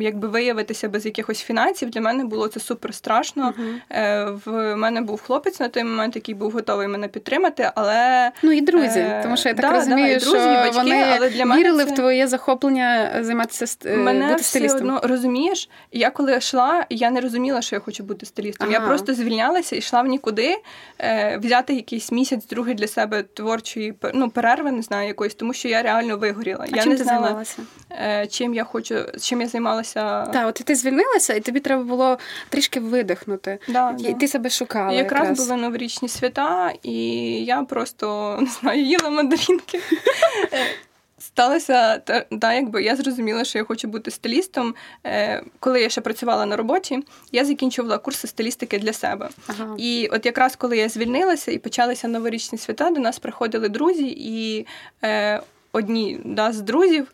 якби 0.00 0.28
виявитися 0.28 0.88
без 0.88 1.06
якихось 1.06 1.42
фінансів, 1.42 1.90
для 1.90 2.00
мене 2.00 2.24
було 2.24 2.48
це 2.48 2.60
супер 2.60 2.94
страшно. 2.94 3.54
Uh-huh. 3.90 4.40
В 4.44 4.76
мене 4.76 5.00
був 5.00 5.22
хлопець 5.22 5.60
на 5.60 5.68
той 5.68 5.84
момент, 5.84 6.16
який 6.16 6.34
був 6.34 6.50
готовий 6.50 6.88
мене 6.88 7.08
підтримати, 7.08 7.70
але 7.74 8.32
ну 8.42 8.52
і 8.52 8.60
друзі, 8.60 8.98
е, 8.98 9.20
тому 9.22 9.36
що 9.36 9.48
я 9.48 9.54
так 9.54 9.70
да, 9.70 9.76
розумію, 9.76 10.18
да, 10.18 10.24
друзі, 10.24 10.38
що 10.38 10.48
батьки, 10.48 10.78
вони 10.78 11.04
але 11.16 11.30
для 11.30 11.46
мене 11.46 11.60
вірили 11.60 11.84
це... 11.84 11.92
в 11.92 11.94
твоє 11.94 12.26
захоплення 12.26 13.18
займатися 13.20 13.76
е, 13.86 13.96
мене 13.96 14.28
бути 14.28 14.42
стилістом. 14.42 14.78
Все 14.78 14.96
одно 14.96 15.08
розумієш, 15.08 15.68
я 15.92 16.10
коли 16.10 16.36
йшла, 16.36 16.86
я 16.90 17.10
не 17.10 17.20
розуміла, 17.20 17.62
що 17.62 17.76
я 17.76 17.80
хочу 17.80 18.04
бути 18.04 18.26
стилістом. 18.26 18.68
Ага. 18.68 18.78
Я 18.80 18.86
просто 18.86 19.14
звільнялася 19.14 19.76
і 19.76 19.78
йшла 19.78 20.02
в 20.02 20.06
нікуди 20.06 20.56
взяти 21.38 21.74
якийсь 21.74 22.12
місяць, 22.12 22.46
другий 22.46 22.74
для 22.74 22.88
себе 22.88 23.22
творчої 23.22 23.94
ну, 24.14 24.30
перерви, 24.30 24.72
не 24.72 24.82
знаю 24.82 25.08
якоїсь, 25.08 25.34
тому 25.34 25.52
що 25.52 25.68
я 25.68 25.82
реально 25.82 26.16
вигоріла. 26.16 26.66
А 26.72 26.76
я 26.76 26.82
чим 26.82 26.92
не 26.92 26.98
ти 26.98 27.04
знала, 27.04 27.44
займалася? 27.90 28.28
чим 28.30 28.54
я 28.54 28.64
хочу, 28.64 28.96
чим 29.20 29.40
я 29.40 29.46
займалася. 29.56 30.26
Так, 30.26 30.48
от 30.48 30.54
ти 30.54 30.74
звільнилася, 30.74 31.34
і 31.34 31.40
тобі 31.40 31.60
треба 31.60 31.82
було 31.82 32.18
трішки 32.48 32.80
видихнути. 32.80 33.58
Да, 33.68 33.96
і 33.98 34.02
да. 34.02 34.12
ти 34.12 34.28
себе 34.28 34.50
шукала. 34.50 34.92
І 34.92 34.96
якраз, 34.96 35.28
якраз 35.28 35.48
були 35.48 35.60
новорічні 35.60 36.08
свята, 36.08 36.72
і 36.82 36.94
я 37.44 37.62
просто 37.62 38.36
не 38.40 38.46
знаю, 38.46 38.82
їла 38.82 39.10
мандарінки. 39.10 39.80
Сталося 41.18 41.98
та, 42.40 42.54
якби 42.54 42.82
я 42.82 42.96
зрозуміла, 42.96 43.44
що 43.44 43.58
я 43.58 43.64
хочу 43.64 43.88
бути 43.88 44.10
стилістом. 44.10 44.74
Е, 45.06 45.42
Коли 45.60 45.80
я 45.80 45.88
ще 45.88 46.00
працювала 46.00 46.46
на 46.46 46.56
роботі, 46.56 46.98
я 47.32 47.44
закінчувала 47.44 47.98
курси 47.98 48.28
стилістики 48.28 48.78
для 48.78 48.92
себе. 48.92 49.28
Ага. 49.46 49.74
І 49.78 50.08
от 50.12 50.26
якраз 50.26 50.56
коли 50.56 50.76
я 50.76 50.88
звільнилася 50.88 51.52
і 51.52 51.58
почалися 51.58 52.08
новорічні 52.08 52.58
свята, 52.58 52.90
до 52.90 53.00
нас 53.00 53.18
приходили 53.18 53.68
друзі, 53.68 54.14
і 54.18 54.66
е, 55.04 55.40
одні 55.76 56.20
да, 56.24 56.52
з 56.52 56.60
друзів. 56.60 57.12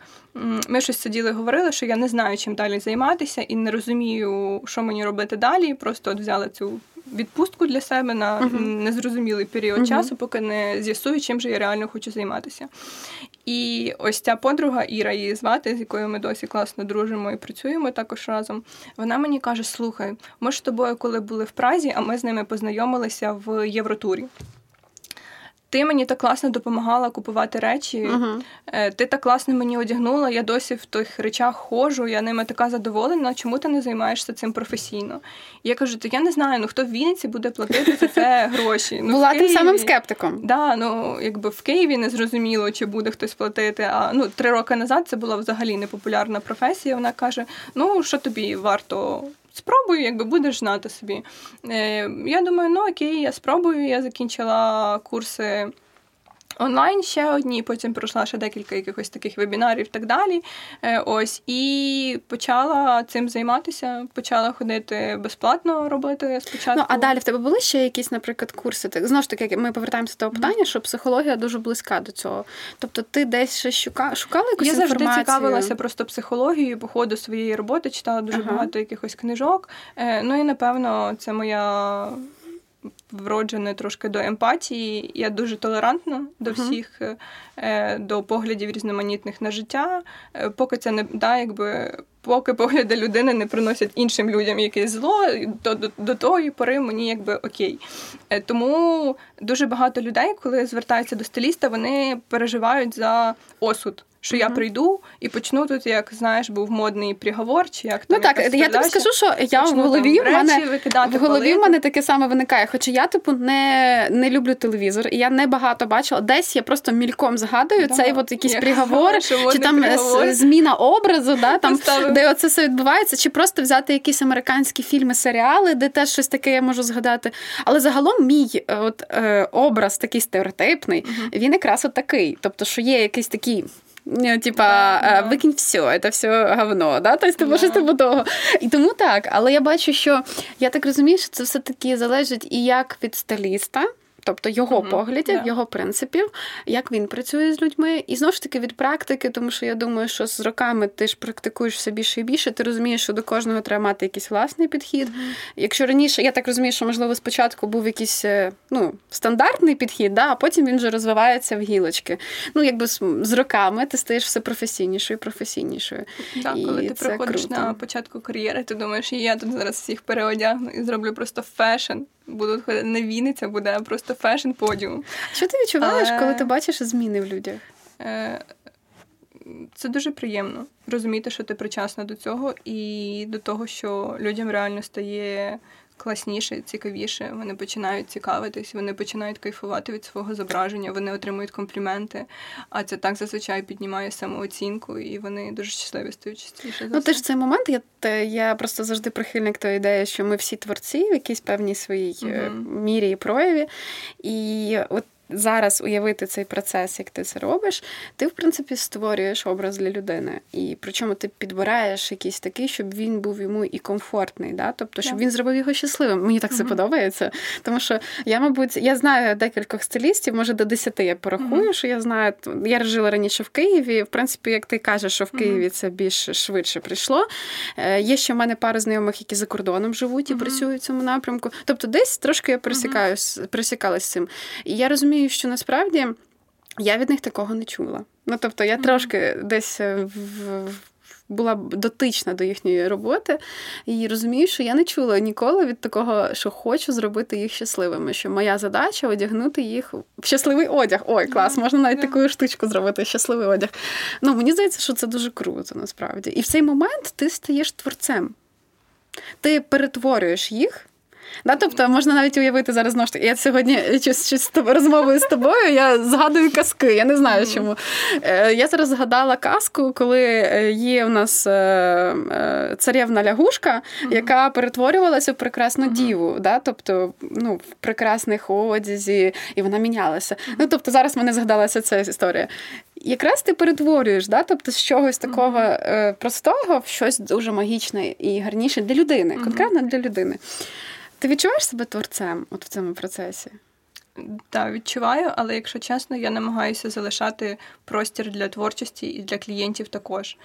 Ми 0.69 0.81
щось 0.81 0.99
сиділи, 0.99 1.33
говорили, 1.33 1.73
що 1.73 1.87
я 1.87 1.97
не 1.97 2.09
знаю, 2.09 2.37
чим 2.37 2.55
далі 2.55 2.81
займатися, 2.81 3.43
і 3.43 3.57
не 3.57 3.71
розумію, 3.71 4.61
що 4.65 4.83
мені 4.83 5.05
робити 5.05 5.37
далі. 5.37 5.75
Просто 5.75 6.11
от 6.11 6.21
взяла 6.21 6.49
цю 6.49 6.81
відпустку 7.15 7.67
для 7.67 7.81
себе 7.81 8.15
на 8.15 8.41
uh-huh. 8.41 8.61
незрозумілий 8.61 9.45
період 9.45 9.79
uh-huh. 9.81 9.89
часу, 9.89 10.17
поки 10.17 10.41
не 10.41 10.83
з'ясую, 10.83 11.21
чим 11.21 11.41
же 11.41 11.51
я 11.51 11.59
реально 11.59 11.89
хочу 11.89 12.11
займатися. 12.11 12.69
І 13.47 13.93
ось 13.99 14.21
ця 14.21 14.37
подруга 14.37 14.83
Іра 14.83 15.13
її 15.13 15.35
звати, 15.35 15.77
з 15.77 15.81
якою 15.81 16.09
ми 16.09 16.19
досі 16.19 16.47
класно 16.47 16.85
дружимо 16.85 17.31
і 17.31 17.37
працюємо 17.37 17.91
також 17.91 18.29
разом. 18.29 18.63
Вона 18.97 19.19
мені 19.19 19.41
каже: 19.41 19.65
Слухай, 19.65 20.13
ми 20.41 20.53
ж 20.53 20.59
з 20.59 20.61
тобою, 20.61 20.97
коли 20.97 21.21
були 21.21 21.45
в 21.45 21.51
Празі, 21.51 21.93
а 21.97 22.01
ми 22.01 22.19
з 22.19 22.25
ними 22.25 22.45
познайомилися 22.45 23.33
в 23.33 23.69
Євротурі. 23.69 24.25
Ти 25.73 25.85
мені 25.85 26.05
так 26.05 26.19
класно 26.19 26.51
допомагала 26.51 27.11
купувати 27.11 27.59
речі, 27.59 27.99
uh-huh. 27.99 28.95
ти 28.95 29.07
так 29.07 29.21
класно 29.21 29.55
мені 29.55 29.79
одягнула, 29.79 30.31
я 30.31 30.43
досі 30.43 30.75
в 30.75 30.85
тих 30.85 31.19
речах 31.19 31.57
ходжу, 31.57 32.07
я 32.07 32.23
ними 32.23 32.45
така 32.45 32.71
задоволена. 32.71 33.35
Чому 33.35 33.59
ти 33.59 33.69
не 33.69 33.83
займаєшся 33.83 34.33
цим 34.33 34.53
професійно? 34.53 35.21
Я 35.65 35.75
кажу, 35.75 35.99
то 35.99 36.09
я 36.13 36.21
не 36.21 36.33
знаю, 36.33 36.61
ну 36.61 36.67
хто 36.67 36.85
в 36.85 36.91
Вінниці 36.91 37.29
буде 37.29 37.51
платити 37.51 37.97
за 37.97 38.09
це 38.09 38.51
гроші. 38.53 39.01
Ну, 39.03 39.13
Була 39.13 39.31
Києві, 39.31 39.47
тим 39.47 39.57
самим 39.57 39.79
скептиком. 39.79 40.41
Да, 40.45 40.77
ну 40.77 41.19
якби 41.23 41.49
в 41.49 41.63
Києві 41.63 41.97
не 41.97 42.11
зрозуміло, 42.11 42.71
чи 42.71 42.87
буде 42.87 43.11
хтось 43.11 43.35
платити. 43.35 43.83
А 43.83 44.13
ну 44.13 44.29
три 44.29 44.51
роки 44.51 44.77
назад 44.77 45.09
це 45.09 45.17
була 45.17 45.37
взагалі 45.37 45.77
непопулярна 45.77 46.41
професія. 46.41 46.95
Вона 46.95 47.13
каже: 47.13 47.45
Ну 47.75 48.03
що 48.03 48.19
тобі 48.19 48.57
варто 48.57 49.25
спробую, 49.53 50.03
якби 50.03 50.25
будеш 50.25 50.59
знати 50.59 50.89
собі. 50.89 51.23
Е, 51.71 52.11
Я 52.27 52.43
думаю, 52.43 52.71
ну 52.71 52.89
окей, 52.89 53.21
я 53.21 53.33
спробую. 53.33 53.87
Я 53.89 54.03
закінчила 54.03 54.99
курси 54.99 55.73
онлайн 56.59 57.03
ще 57.03 57.31
одні, 57.31 57.63
потім 57.63 57.95
пройшла 57.95 58.27
ще 58.27 58.39
декілька 58.39 58.75
якихось 58.75 59.09
таких 59.09 59.39
вебінарів 59.39 59.87
і 59.87 59.91
так 59.91 60.07
далі. 60.07 60.43
Е, 60.83 60.99
ось 60.99 61.43
і 61.47 62.21
почала 62.27 63.03
цим 63.03 63.29
займатися, 63.29 64.07
почала 64.15 64.53
ходити 64.53 65.19
безплатно 65.21 65.89
робити 65.89 66.39
спочатку. 66.43 66.75
Ну 66.77 66.85
а 66.89 66.97
далі 66.97 67.19
в 67.19 67.25
тебе 67.25 67.39
були 67.39 67.61
ще 67.61 67.79
якісь, 67.79 68.11
наприклад, 68.11 68.53
курси? 68.53 68.89
Так 68.89 69.07
знову 69.07 69.23
ж 69.23 69.31
таки, 69.31 69.57
ми 69.57 69.73
повертаємося 69.73 70.15
до 70.15 70.19
того 70.19 70.33
питання, 70.33 70.65
що 70.65 70.81
психологія 70.81 71.37
дуже 71.37 71.59
близька 71.59 72.01
до 72.01 72.13
цього. 72.13 72.45
Тобто, 72.79 73.03
ти 73.03 73.25
десь 73.25 73.59
ще 73.59 73.73
шукала, 73.73 74.15
шукала 74.15 74.51
якусь 74.51 74.67
Я 74.67 74.73
інформацію? 74.73 75.07
завжди 75.09 75.25
цікавилася 75.25 75.75
просто 75.75 76.05
психологією 76.05 76.79
по 76.79 76.89
ходу 76.89 77.17
своєї 77.17 77.57
роботи, 77.57 77.91
читала 77.91 78.21
дуже 78.21 78.39
ага. 78.39 78.51
багато 78.51 78.79
якихось 78.79 79.15
книжок. 79.15 79.69
Е, 79.97 80.23
ну 80.23 80.41
і 80.41 80.45
напевно, 80.45 81.15
це 81.19 81.33
моя 81.33 82.09
вроджене 83.13 83.75
трошки 83.75 84.09
до 84.09 84.19
емпатії. 84.19 85.11
Я 85.15 85.31
дуже 85.31 85.57
толерантна 85.57 86.27
до 86.41 86.53
всіх, 86.53 87.01
uh-huh. 87.01 87.99
до 87.99 88.23
поглядів 88.23 88.71
різноманітних 88.71 89.41
на 89.41 89.51
життя. 89.51 90.03
Е, 90.35 90.51
поки 90.51 90.77
це 90.77 90.91
не 90.91 91.05
да, 91.13 91.39
якби. 91.39 91.99
Поки 92.25 92.55
погляди 92.55 92.97
людини 92.97 93.35
не 93.35 93.47
приносять 93.47 93.91
іншим 93.95 94.31
людям 94.31 94.59
якесь 94.59 94.91
зло, 94.91 95.27
то 95.63 95.75
до, 95.75 95.91
до 95.99 96.15
тої 96.15 96.51
пори 96.51 96.81
мені 96.81 97.09
якби 97.09 97.35
окей. 97.35 97.79
Е, 98.31 98.41
тому 98.41 99.17
дуже 99.41 99.67
багато 99.67 100.01
людей, 100.01 100.35
коли 100.43 100.67
звертаються 100.67 101.17
до 101.17 101.25
стиліста, 101.25 101.69
вони 101.69 102.21
переживають 102.29 102.97
за 102.97 103.35
осуд 103.61 104.05
що 104.25 104.37
mm-hmm. 104.37 104.41
я 104.41 104.51
прийду 104.51 105.01
і 105.21 105.29
почну 105.29 105.67
тут, 105.67 105.87
як 105.87 106.11
знаєш, 106.13 106.51
був 106.51 106.71
модний 106.71 107.15
приговор, 107.15 107.71
чи 107.71 107.89
як 107.89 108.07
там, 108.07 108.17
ну 108.17 108.23
так. 108.23 108.55
Я 108.55 108.69
тобі 108.69 108.85
скажу, 108.85 109.13
що 109.13 109.35
я 109.51 109.63
в 109.63 109.81
голові 109.81 110.21
в 110.21 110.25
мене 110.25 110.81
в 111.11 111.19
голові 111.19 111.55
в 111.55 111.59
мене 111.59 111.79
таке 111.79 112.03
саме 112.03 112.27
виникає. 112.27 112.69
Хоча 112.73 112.91
я 112.91 113.07
типу 113.07 113.33
не 113.33 114.09
не 114.11 114.31
люблю 114.31 114.55
телевізор, 114.55 115.09
і 115.13 115.17
я 115.17 115.31
не 115.31 115.47
багато 115.47 115.87
бачила. 115.87 116.21
Десь 116.21 116.57
я 116.57 116.63
просто 116.63 116.93
мільком 116.93 117.39
згадую 117.39 117.87
да. 117.87 117.95
цей 117.95 118.13
от 118.13 118.33
якийсь 118.33 118.55
приговор, 118.55 119.19
чи 119.53 119.59
там 119.59 119.81
приговор. 119.81 120.33
зміна 120.33 120.75
образу, 120.75 121.39
да 121.41 121.59
там 121.59 121.79
де 122.11 122.31
оце 122.31 122.47
все 122.47 122.65
відбувається, 122.65 123.17
чи 123.17 123.31
просто 123.31 123.63
взяти 123.63 123.93
якісь 123.93 124.23
американські 124.23 124.83
фільми, 124.83 125.15
серіали, 125.15 125.75
де 125.75 125.89
теж 125.89 126.09
щось 126.09 126.29
таке 126.29 126.53
я 126.53 126.63
можу 126.63 126.83
згадати. 126.83 127.31
Але 127.65 127.81
загалом 127.81 128.27
мій 128.27 128.65
от 128.69 129.03
е, 129.11 129.49
образ 129.53 129.99
такий 129.99 130.21
стереотипний, 130.21 131.05
uh-huh. 131.05 131.39
він 131.39 131.53
якраз 131.53 131.85
от 131.85 131.95
такий. 131.95 132.39
Тобто, 132.41 132.65
що 132.65 132.81
є 132.81 133.03
якийсь 133.03 133.29
такий. 133.29 133.65
Ну, 134.05 134.39
типа, 134.39 135.01
да, 135.03 135.21
викинь 135.31 135.51
все, 135.51 135.99
це 135.99 136.09
все 136.09 136.55
говно, 136.59 137.01
да? 137.01 137.17
Тобто, 137.17 137.39
ти 137.39 137.47
можеш 137.47 137.71
типу 137.71 137.95
того. 137.95 138.25
І 138.61 138.69
тому 138.69 138.93
так. 138.93 139.29
Але 139.33 139.53
я 139.53 139.61
бачу, 139.61 139.93
що 139.93 140.23
я 140.61 140.71
так 140.71 140.87
розумію, 140.87 141.19
що 141.19 141.29
це 141.31 141.43
все-таки 141.43 141.97
залежить 141.97 142.47
і 142.51 142.65
як 142.65 142.99
від 143.03 143.15
стиліста, 143.15 143.85
Тобто 144.25 144.49
його 144.49 144.81
mm-hmm. 144.81 144.91
поглядів, 144.91 145.39
yeah. 145.39 145.47
його 145.47 145.67
принципів, 145.67 146.31
як 146.67 146.93
він 146.93 147.07
працює 147.07 147.53
з 147.53 147.63
людьми, 147.63 148.05
і 148.07 148.17
знову 148.17 148.33
ж 148.33 148.43
таки 148.43 148.61
від 148.61 148.77
практики, 148.77 149.31
тому 149.31 149.51
що 149.51 149.67
я 149.67 149.75
думаю, 149.75 150.09
що 150.09 150.27
з 150.27 150.41
роками 150.41 150.89
ти 150.89 151.07
ж 151.07 151.17
практикуєш 151.19 151.77
все 151.77 151.91
більше 151.91 152.21
і 152.21 152.25
більше. 152.25 152.51
Ти 152.51 152.63
розумієш, 152.63 153.03
що 153.03 153.13
до 153.13 153.23
кожного 153.23 153.61
треба 153.61 153.85
мати 153.85 154.07
якийсь 154.07 154.31
власний 154.31 154.69
підхід. 154.69 155.09
Mm-hmm. 155.09 155.35
Якщо 155.57 155.87
раніше, 155.87 156.23
я 156.23 156.33
так 156.33 156.47
розумію, 156.47 156.73
що 156.73 156.87
можливо 156.87 157.15
спочатку 157.15 157.67
був 157.67 157.87
якийсь 157.87 158.25
е, 158.25 158.53
ну, 158.71 158.95
стандартний 159.11 159.75
підхід, 159.75 160.15
да, 160.15 160.29
а 160.33 160.35
потім 160.35 160.67
він 160.67 160.77
вже 160.77 160.91
розвивається 160.91 161.57
в 161.57 161.61
гілочки. 161.61 162.19
Ну, 162.55 162.63
якби 162.63 162.87
з, 162.87 163.03
з 163.23 163.33
роками 163.33 163.87
ти 163.87 163.97
стаєш 163.97 164.25
все 164.25 164.41
професійнішою 164.41 165.19
професійнішою. 165.19 166.05
Так, 166.43 166.57
і 166.57 166.65
коли 166.65 166.89
ти 166.89 166.95
приходиш 166.95 167.41
круто. 167.41 167.61
на 167.61 167.75
початку 167.75 168.21
кар'єри, 168.21 168.63
ти 168.63 168.75
думаєш, 168.75 169.13
я 169.13 169.37
тут 169.37 169.53
зараз 169.53 169.75
всіх 169.75 170.03
переодягну 170.03 170.71
і 170.71 170.83
зроблю 170.83 171.15
просто 171.15 171.43
fashion. 171.43 171.99
Будуть 172.27 172.65
ходити 172.65 172.85
не 172.85 173.03
Вінниця, 173.03 173.49
буде 173.49 173.81
просто 173.81 174.15
fashion 174.15 174.51
подіум. 174.51 175.05
Що 175.33 175.47
ти 175.49 175.59
відчуваєш, 175.63 176.09
Але... 176.11 176.19
коли 176.19 176.35
ти 176.35 176.45
бачиш 176.45 176.83
зміни 176.83 177.21
в 177.21 177.27
людях? 177.27 177.61
Е, 178.01 178.41
це 179.75 179.89
дуже 179.89 180.11
приємно 180.11 180.67
розуміти, 180.87 181.31
що 181.31 181.45
ти 181.45 181.55
причасна 181.55 182.05
до 182.05 182.15
цього, 182.15 182.55
і 182.65 183.25
до 183.29 183.39
того, 183.39 183.67
що 183.67 184.17
людям 184.21 184.51
реально 184.51 184.83
стає 184.83 185.59
класніше, 186.03 186.61
цікавіше. 186.65 187.33
Вони 187.39 187.55
починають 187.55 188.11
цікавитись, 188.11 188.75
вони 188.75 188.95
починають 188.95 189.39
кайфувати 189.39 189.93
від 189.93 190.05
свого 190.05 190.35
зображення, 190.35 190.93
вони 190.93 191.13
отримують 191.13 191.51
компліменти. 191.51 192.25
А 192.71 192.83
це 192.83 192.97
так 192.97 193.17
зазвичай 193.17 193.63
піднімає 193.63 194.11
самооцінку, 194.11 194.99
і 194.99 195.19
вони 195.19 195.53
дуже 195.53 195.71
щасливі 195.71 196.13
стають 196.13 196.39
частіше. 196.39 196.89
Ну 196.93 197.01
ти 197.01 197.13
ж 197.13 197.23
цей 197.23 197.37
момент. 197.37 197.69
Я 197.69 197.81
я 198.23 198.55
просто 198.55 198.85
завжди 198.85 199.11
прихильник 199.11 199.59
тої 199.59 199.77
ідеї, 199.77 200.07
що 200.07 200.25
ми 200.25 200.37
всі 200.37 200.57
творці 200.57 201.11
в 201.11 201.13
якійсь 201.13 201.41
певній 201.41 201.75
своїй 201.75 202.13
uh 202.13 202.83
мірі 202.83 203.11
і 203.11 203.17
прояві. 203.17 203.69
І 204.23 204.79
от 204.89 205.05
зараз 205.35 205.81
уявити 205.85 206.27
цей 206.27 206.45
процес, 206.45 206.99
як 206.99 207.11
ти 207.11 207.25
це 207.25 207.39
робиш, 207.39 207.83
ти, 208.17 208.27
в 208.27 208.31
принципі, 208.31 208.77
створюєш 208.77 209.47
образ 209.47 209.79
для 209.79 209.91
людини. 209.91 210.41
І 210.53 210.77
причому 210.81 211.15
ти 211.15 211.29
підбираєш 211.39 212.11
якийсь 212.11 212.41
такий, 212.41 212.69
щоб 212.69 212.95
він 212.95 213.21
був 213.21 213.41
йому 213.41 213.65
і 213.65 213.79
комфортний, 213.79 214.53
да? 214.53 214.73
тобто, 214.73 215.03
щоб 215.03 215.19
він 215.19 215.31
зробив 215.31 215.57
його 215.57 215.73
щасливим. 215.73 216.23
Мені 216.23 216.39
так 216.39 216.55
це 216.55 216.65
подобається. 216.65 217.31
Тому 217.63 217.81
що 217.81 217.99
я, 218.25 218.41
мабуть, 218.41 218.77
я 218.77 218.97
знаю 218.97 219.37
декількох 219.37 219.83
стилістів, 219.83 220.35
може 220.35 220.53
до 220.53 220.65
десяти 220.65 221.05
я 221.05 221.17
порахую, 221.17 221.73
що 221.73 221.87
я 221.87 222.01
знаю. 222.01 222.33
Я 222.65 222.85
жила 222.85 223.11
раніше 223.11 223.43
в 223.43 223.49
Києві. 223.49 224.03
В 224.03 224.07
принципі, 224.07 224.51
як 224.51 224.67
ти 224.67 224.79
кажеш, 224.79 225.13
що 225.13 225.25
в 225.25 225.31
Києві 225.31 225.69
це 225.69 225.91
більш 225.91 226.29
швидше 226.33 226.81
прийшло. 226.81 227.27
Е, 227.77 228.01
є 228.01 228.17
ще 228.17 228.33
в 228.33 228.37
мене 228.37 228.55
пара 228.55 228.81
знайомих, 228.81 229.21
які 229.21 229.35
за 229.35 229.47
кордоном 229.47 229.95
живуть 229.95 230.31
і 230.31 230.35
працюють 230.35 230.83
в 230.83 230.85
цьому 230.85 231.03
напрямку. 231.03 231.51
Тобто, 231.65 231.87
десь 231.87 232.19
трошки 232.19 232.53
я 232.53 232.59
пересікаюсь, 232.59 233.41
пересікалась 233.51 234.05
з 234.05 234.11
цим. 234.11 234.29
І 234.65 234.77
я 234.77 234.89
розумію 234.89 235.22
розумію, 235.23 235.29
що 235.31 235.49
насправді 235.49 236.07
я 236.79 236.99
від 236.99 237.11
них 237.11 237.21
такого 237.21 237.55
не 237.55 237.65
чула. 237.65 238.05
Ну 238.27 238.37
тобто, 238.41 238.65
я 238.65 238.77
mm-hmm. 238.77 238.83
трошки 238.83 239.37
десь 239.43 239.81
е, 239.81 240.05
в. 240.05 240.69
Була 241.29 241.55
дотична 241.55 242.35
до 242.35 242.45
їхньої 242.45 242.89
роботи, 242.89 243.39
і 243.87 244.09
розумію, 244.09 244.47
що 244.47 244.63
я 244.63 244.75
не 244.75 244.85
чула 244.85 245.19
ніколи 245.19 245.67
від 245.67 245.81
такого, 245.81 246.35
що 246.35 246.51
хочу 246.51 246.93
зробити 246.93 247.37
їх 247.37 247.53
щасливими. 247.53 248.13
Що 248.13 248.31
моя 248.31 248.59
задача 248.59 249.09
одягнути 249.09 249.63
їх 249.63 249.95
в 250.19 250.27
щасливий 250.27 250.67
одяг. 250.67 251.01
Ой, 251.07 251.27
клас, 251.27 251.57
можна 251.57 251.79
навіть 251.79 251.99
yeah. 251.99 252.03
таку 252.03 252.29
штучку 252.29 252.67
зробити 252.67 253.05
щасливий 253.05 253.47
одяг. 253.47 253.69
Ну 254.23 254.35
мені 254.35 254.53
здається, 254.53 254.81
що 254.81 254.93
це 254.93 255.07
дуже 255.07 255.31
круто 255.31 255.75
насправді. 255.75 256.31
І 256.31 256.41
в 256.41 256.47
цей 256.47 256.63
момент 256.63 257.13
ти 257.17 257.31
стаєш 257.31 257.73
творцем. 257.73 258.35
Ти 259.41 259.61
перетворюєш 259.61 260.53
їх 260.53 260.87
Да, 261.45 261.57
Тобто 261.57 261.89
можна 261.89 262.15
навіть 262.15 262.37
уявити 262.37 262.73
зараз 262.73 262.93
знову 262.93 263.07
ж 263.07 263.13
таки. 263.13 263.27
Я 263.27 263.37
сьогодні 263.37 263.79
щось 264.01 264.51
розмовою 264.55 265.19
з 265.19 265.23
тобою, 265.23 265.73
я 265.73 265.99
згадую 265.99 266.53
казки, 266.53 266.95
я 266.95 267.05
не 267.05 267.17
знаю 267.17 267.47
чому. 267.47 267.77
Е, 268.23 268.55
я 268.55 268.67
зараз 268.67 268.89
згадала 268.89 269.37
казку, 269.37 269.93
коли 269.93 270.23
е, 270.23 270.73
є 270.73 271.07
у 271.07 271.09
нас 271.09 271.47
е, 271.47 272.77
царівна 272.79 273.23
лягушка, 273.23 273.83
яка 274.11 274.51
перетворювалася 274.51 275.33
в 275.33 275.35
прекрасну 275.35 275.87
діву. 275.91 276.37
Да? 276.41 276.59
Тобто 276.59 277.13
ну, 277.31 277.55
в 277.55 277.75
прекрасних 277.81 278.51
одязі, 278.51 279.35
і 279.55 279.63
вона 279.63 279.79
мінялася. 279.79 280.37
Ну, 280.59 280.67
Тобто 280.67 280.91
зараз 280.91 281.17
мене 281.17 281.33
згадалася 281.33 281.81
ця 281.81 281.99
історія. 281.99 282.49
Якраз 283.05 283.43
ти 283.43 283.55
перетворюєш, 283.55 284.29
да? 284.29 284.43
тобто 284.43 284.73
з 284.73 284.83
чогось 284.83 285.19
такого 285.19 285.59
mm-hmm. 285.59 286.15
простого 286.15 286.79
в 286.79 286.87
щось 286.87 287.19
дуже 287.19 287.53
магічне 287.53 288.15
і 288.19 288.41
гарніше 288.41 288.81
для 288.81 288.95
людини, 288.95 289.39
конкретно 289.45 289.83
для 289.83 289.99
людини. 289.99 290.37
Ти 291.23 291.29
відчуваєш 291.29 291.67
себе 291.67 291.85
творцем 291.85 292.47
от 292.51 292.65
в 292.65 292.69
цьому 292.69 292.95
процесі? 292.95 293.51
Так, 294.51 294.73
відчуваю, 294.73 295.31
але 295.37 295.55
якщо 295.55 295.79
чесно, 295.79 296.17
я 296.17 296.31
намагаюся 296.31 296.91
залишати 296.91 297.59
простір 297.85 298.31
для 298.31 298.49
творчості 298.49 299.07
і 299.07 299.23
для 299.23 299.39
клієнтів 299.39 299.89
також. 299.89 300.37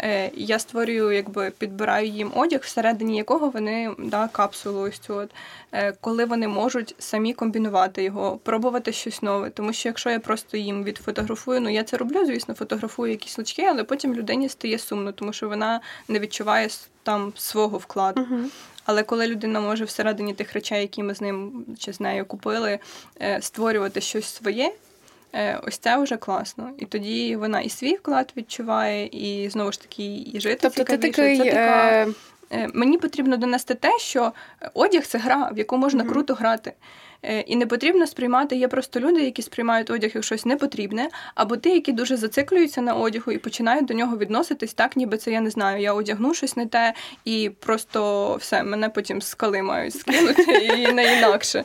Е, 0.00 0.30
Я 0.34 0.58
створюю, 0.58 1.12
якби 1.12 1.50
підбираю 1.58 2.06
їм 2.06 2.32
одяг, 2.34 2.60
всередині 2.60 3.16
якого 3.16 3.50
вони 3.50 3.94
да, 3.98 4.28
капсулу 4.28 4.80
ось 4.80 4.98
цю 4.98 5.14
от, 5.14 5.30
е, 5.72 5.92
коли 6.00 6.24
вони 6.24 6.48
можуть 6.48 6.94
самі 6.98 7.34
комбінувати 7.34 8.02
його, 8.02 8.36
пробувати 8.36 8.92
щось 8.92 9.22
нове. 9.22 9.50
Тому 9.50 9.72
що 9.72 9.88
якщо 9.88 10.10
я 10.10 10.20
просто 10.20 10.56
їм 10.56 10.84
відфотографую, 10.84 11.60
ну 11.60 11.70
я 11.70 11.84
це 11.84 11.96
роблю, 11.96 12.26
звісно, 12.26 12.54
фотографую 12.54 13.10
якісь 13.12 13.38
лучки, 13.38 13.62
але 13.62 13.84
потім 13.84 14.14
людині 14.14 14.48
стає 14.48 14.78
сумно, 14.78 15.12
тому 15.12 15.32
що 15.32 15.48
вона 15.48 15.80
не 16.08 16.18
відчуває 16.18 16.68
там 17.02 17.32
свого 17.36 17.78
вкладу. 17.78 18.20
Uh-huh. 18.20 18.46
Але 18.90 19.02
коли 19.02 19.26
людина 19.26 19.60
може 19.60 19.84
всередині 19.84 20.34
тих 20.34 20.52
речей, 20.52 20.80
які 20.80 21.02
ми 21.02 21.14
з 21.14 21.20
ним 21.20 21.64
чи 21.78 21.92
з 21.92 22.00
нею 22.00 22.26
купили, 22.26 22.78
е, 23.22 23.38
створювати 23.42 24.00
щось 24.00 24.34
своє. 24.34 24.72
Е, 25.32 25.60
ось 25.66 25.78
це 25.78 25.96
вже 25.96 26.16
класно. 26.16 26.70
І 26.78 26.84
тоді 26.84 27.36
вона 27.36 27.60
і 27.60 27.68
свій 27.68 27.94
вклад 27.94 28.32
відчуває, 28.36 29.06
і 29.06 29.48
знову 29.50 29.72
ж 29.72 29.80
таки 29.80 30.24
і 30.32 30.40
жити 30.40 30.58
тобто 30.62 30.84
цікавіше. 30.84 30.98
Ти 31.02 31.10
такий, 31.10 31.38
це 31.38 31.44
така... 31.44 32.06
Е, 32.52 32.68
мені 32.74 32.98
потрібно 32.98 33.36
донести 33.36 33.74
те, 33.74 33.98
що 33.98 34.32
одяг 34.74 35.02
це 35.02 35.18
гра, 35.18 35.50
в 35.54 35.58
яку 35.58 35.76
можна 35.76 36.04
mm-hmm. 36.04 36.08
круто 36.08 36.34
грати. 36.34 36.72
Е, 37.22 37.40
і 37.40 37.56
не 37.56 37.66
потрібно 37.66 38.06
сприймати. 38.06 38.56
Є 38.56 38.68
просто 38.68 39.00
люди, 39.00 39.20
які 39.20 39.42
сприймають 39.42 39.90
одяг 39.90 40.10
як 40.14 40.24
щось 40.24 40.44
непотрібне, 40.44 41.08
або 41.34 41.56
ті, 41.56 41.70
які 41.70 41.92
дуже 41.92 42.16
зациклюються 42.16 42.80
на 42.80 42.94
одягу 42.94 43.32
і 43.32 43.38
починають 43.38 43.84
до 43.84 43.94
нього 43.94 44.16
відноситись 44.16 44.74
так, 44.74 44.96
ніби 44.96 45.16
це 45.16 45.30
я 45.30 45.40
не 45.40 45.50
знаю. 45.50 45.82
Я 45.82 45.92
одягну 45.92 46.34
щось 46.34 46.56
не 46.56 46.66
те, 46.66 46.94
і 47.24 47.50
просто 47.60 48.34
все, 48.40 48.62
мене 48.62 48.88
потім 48.88 49.22
скали 49.22 49.62
мають 49.62 49.94
скинути 49.94 50.42
і 50.52 50.92
не 50.92 51.18
інакше. 51.18 51.64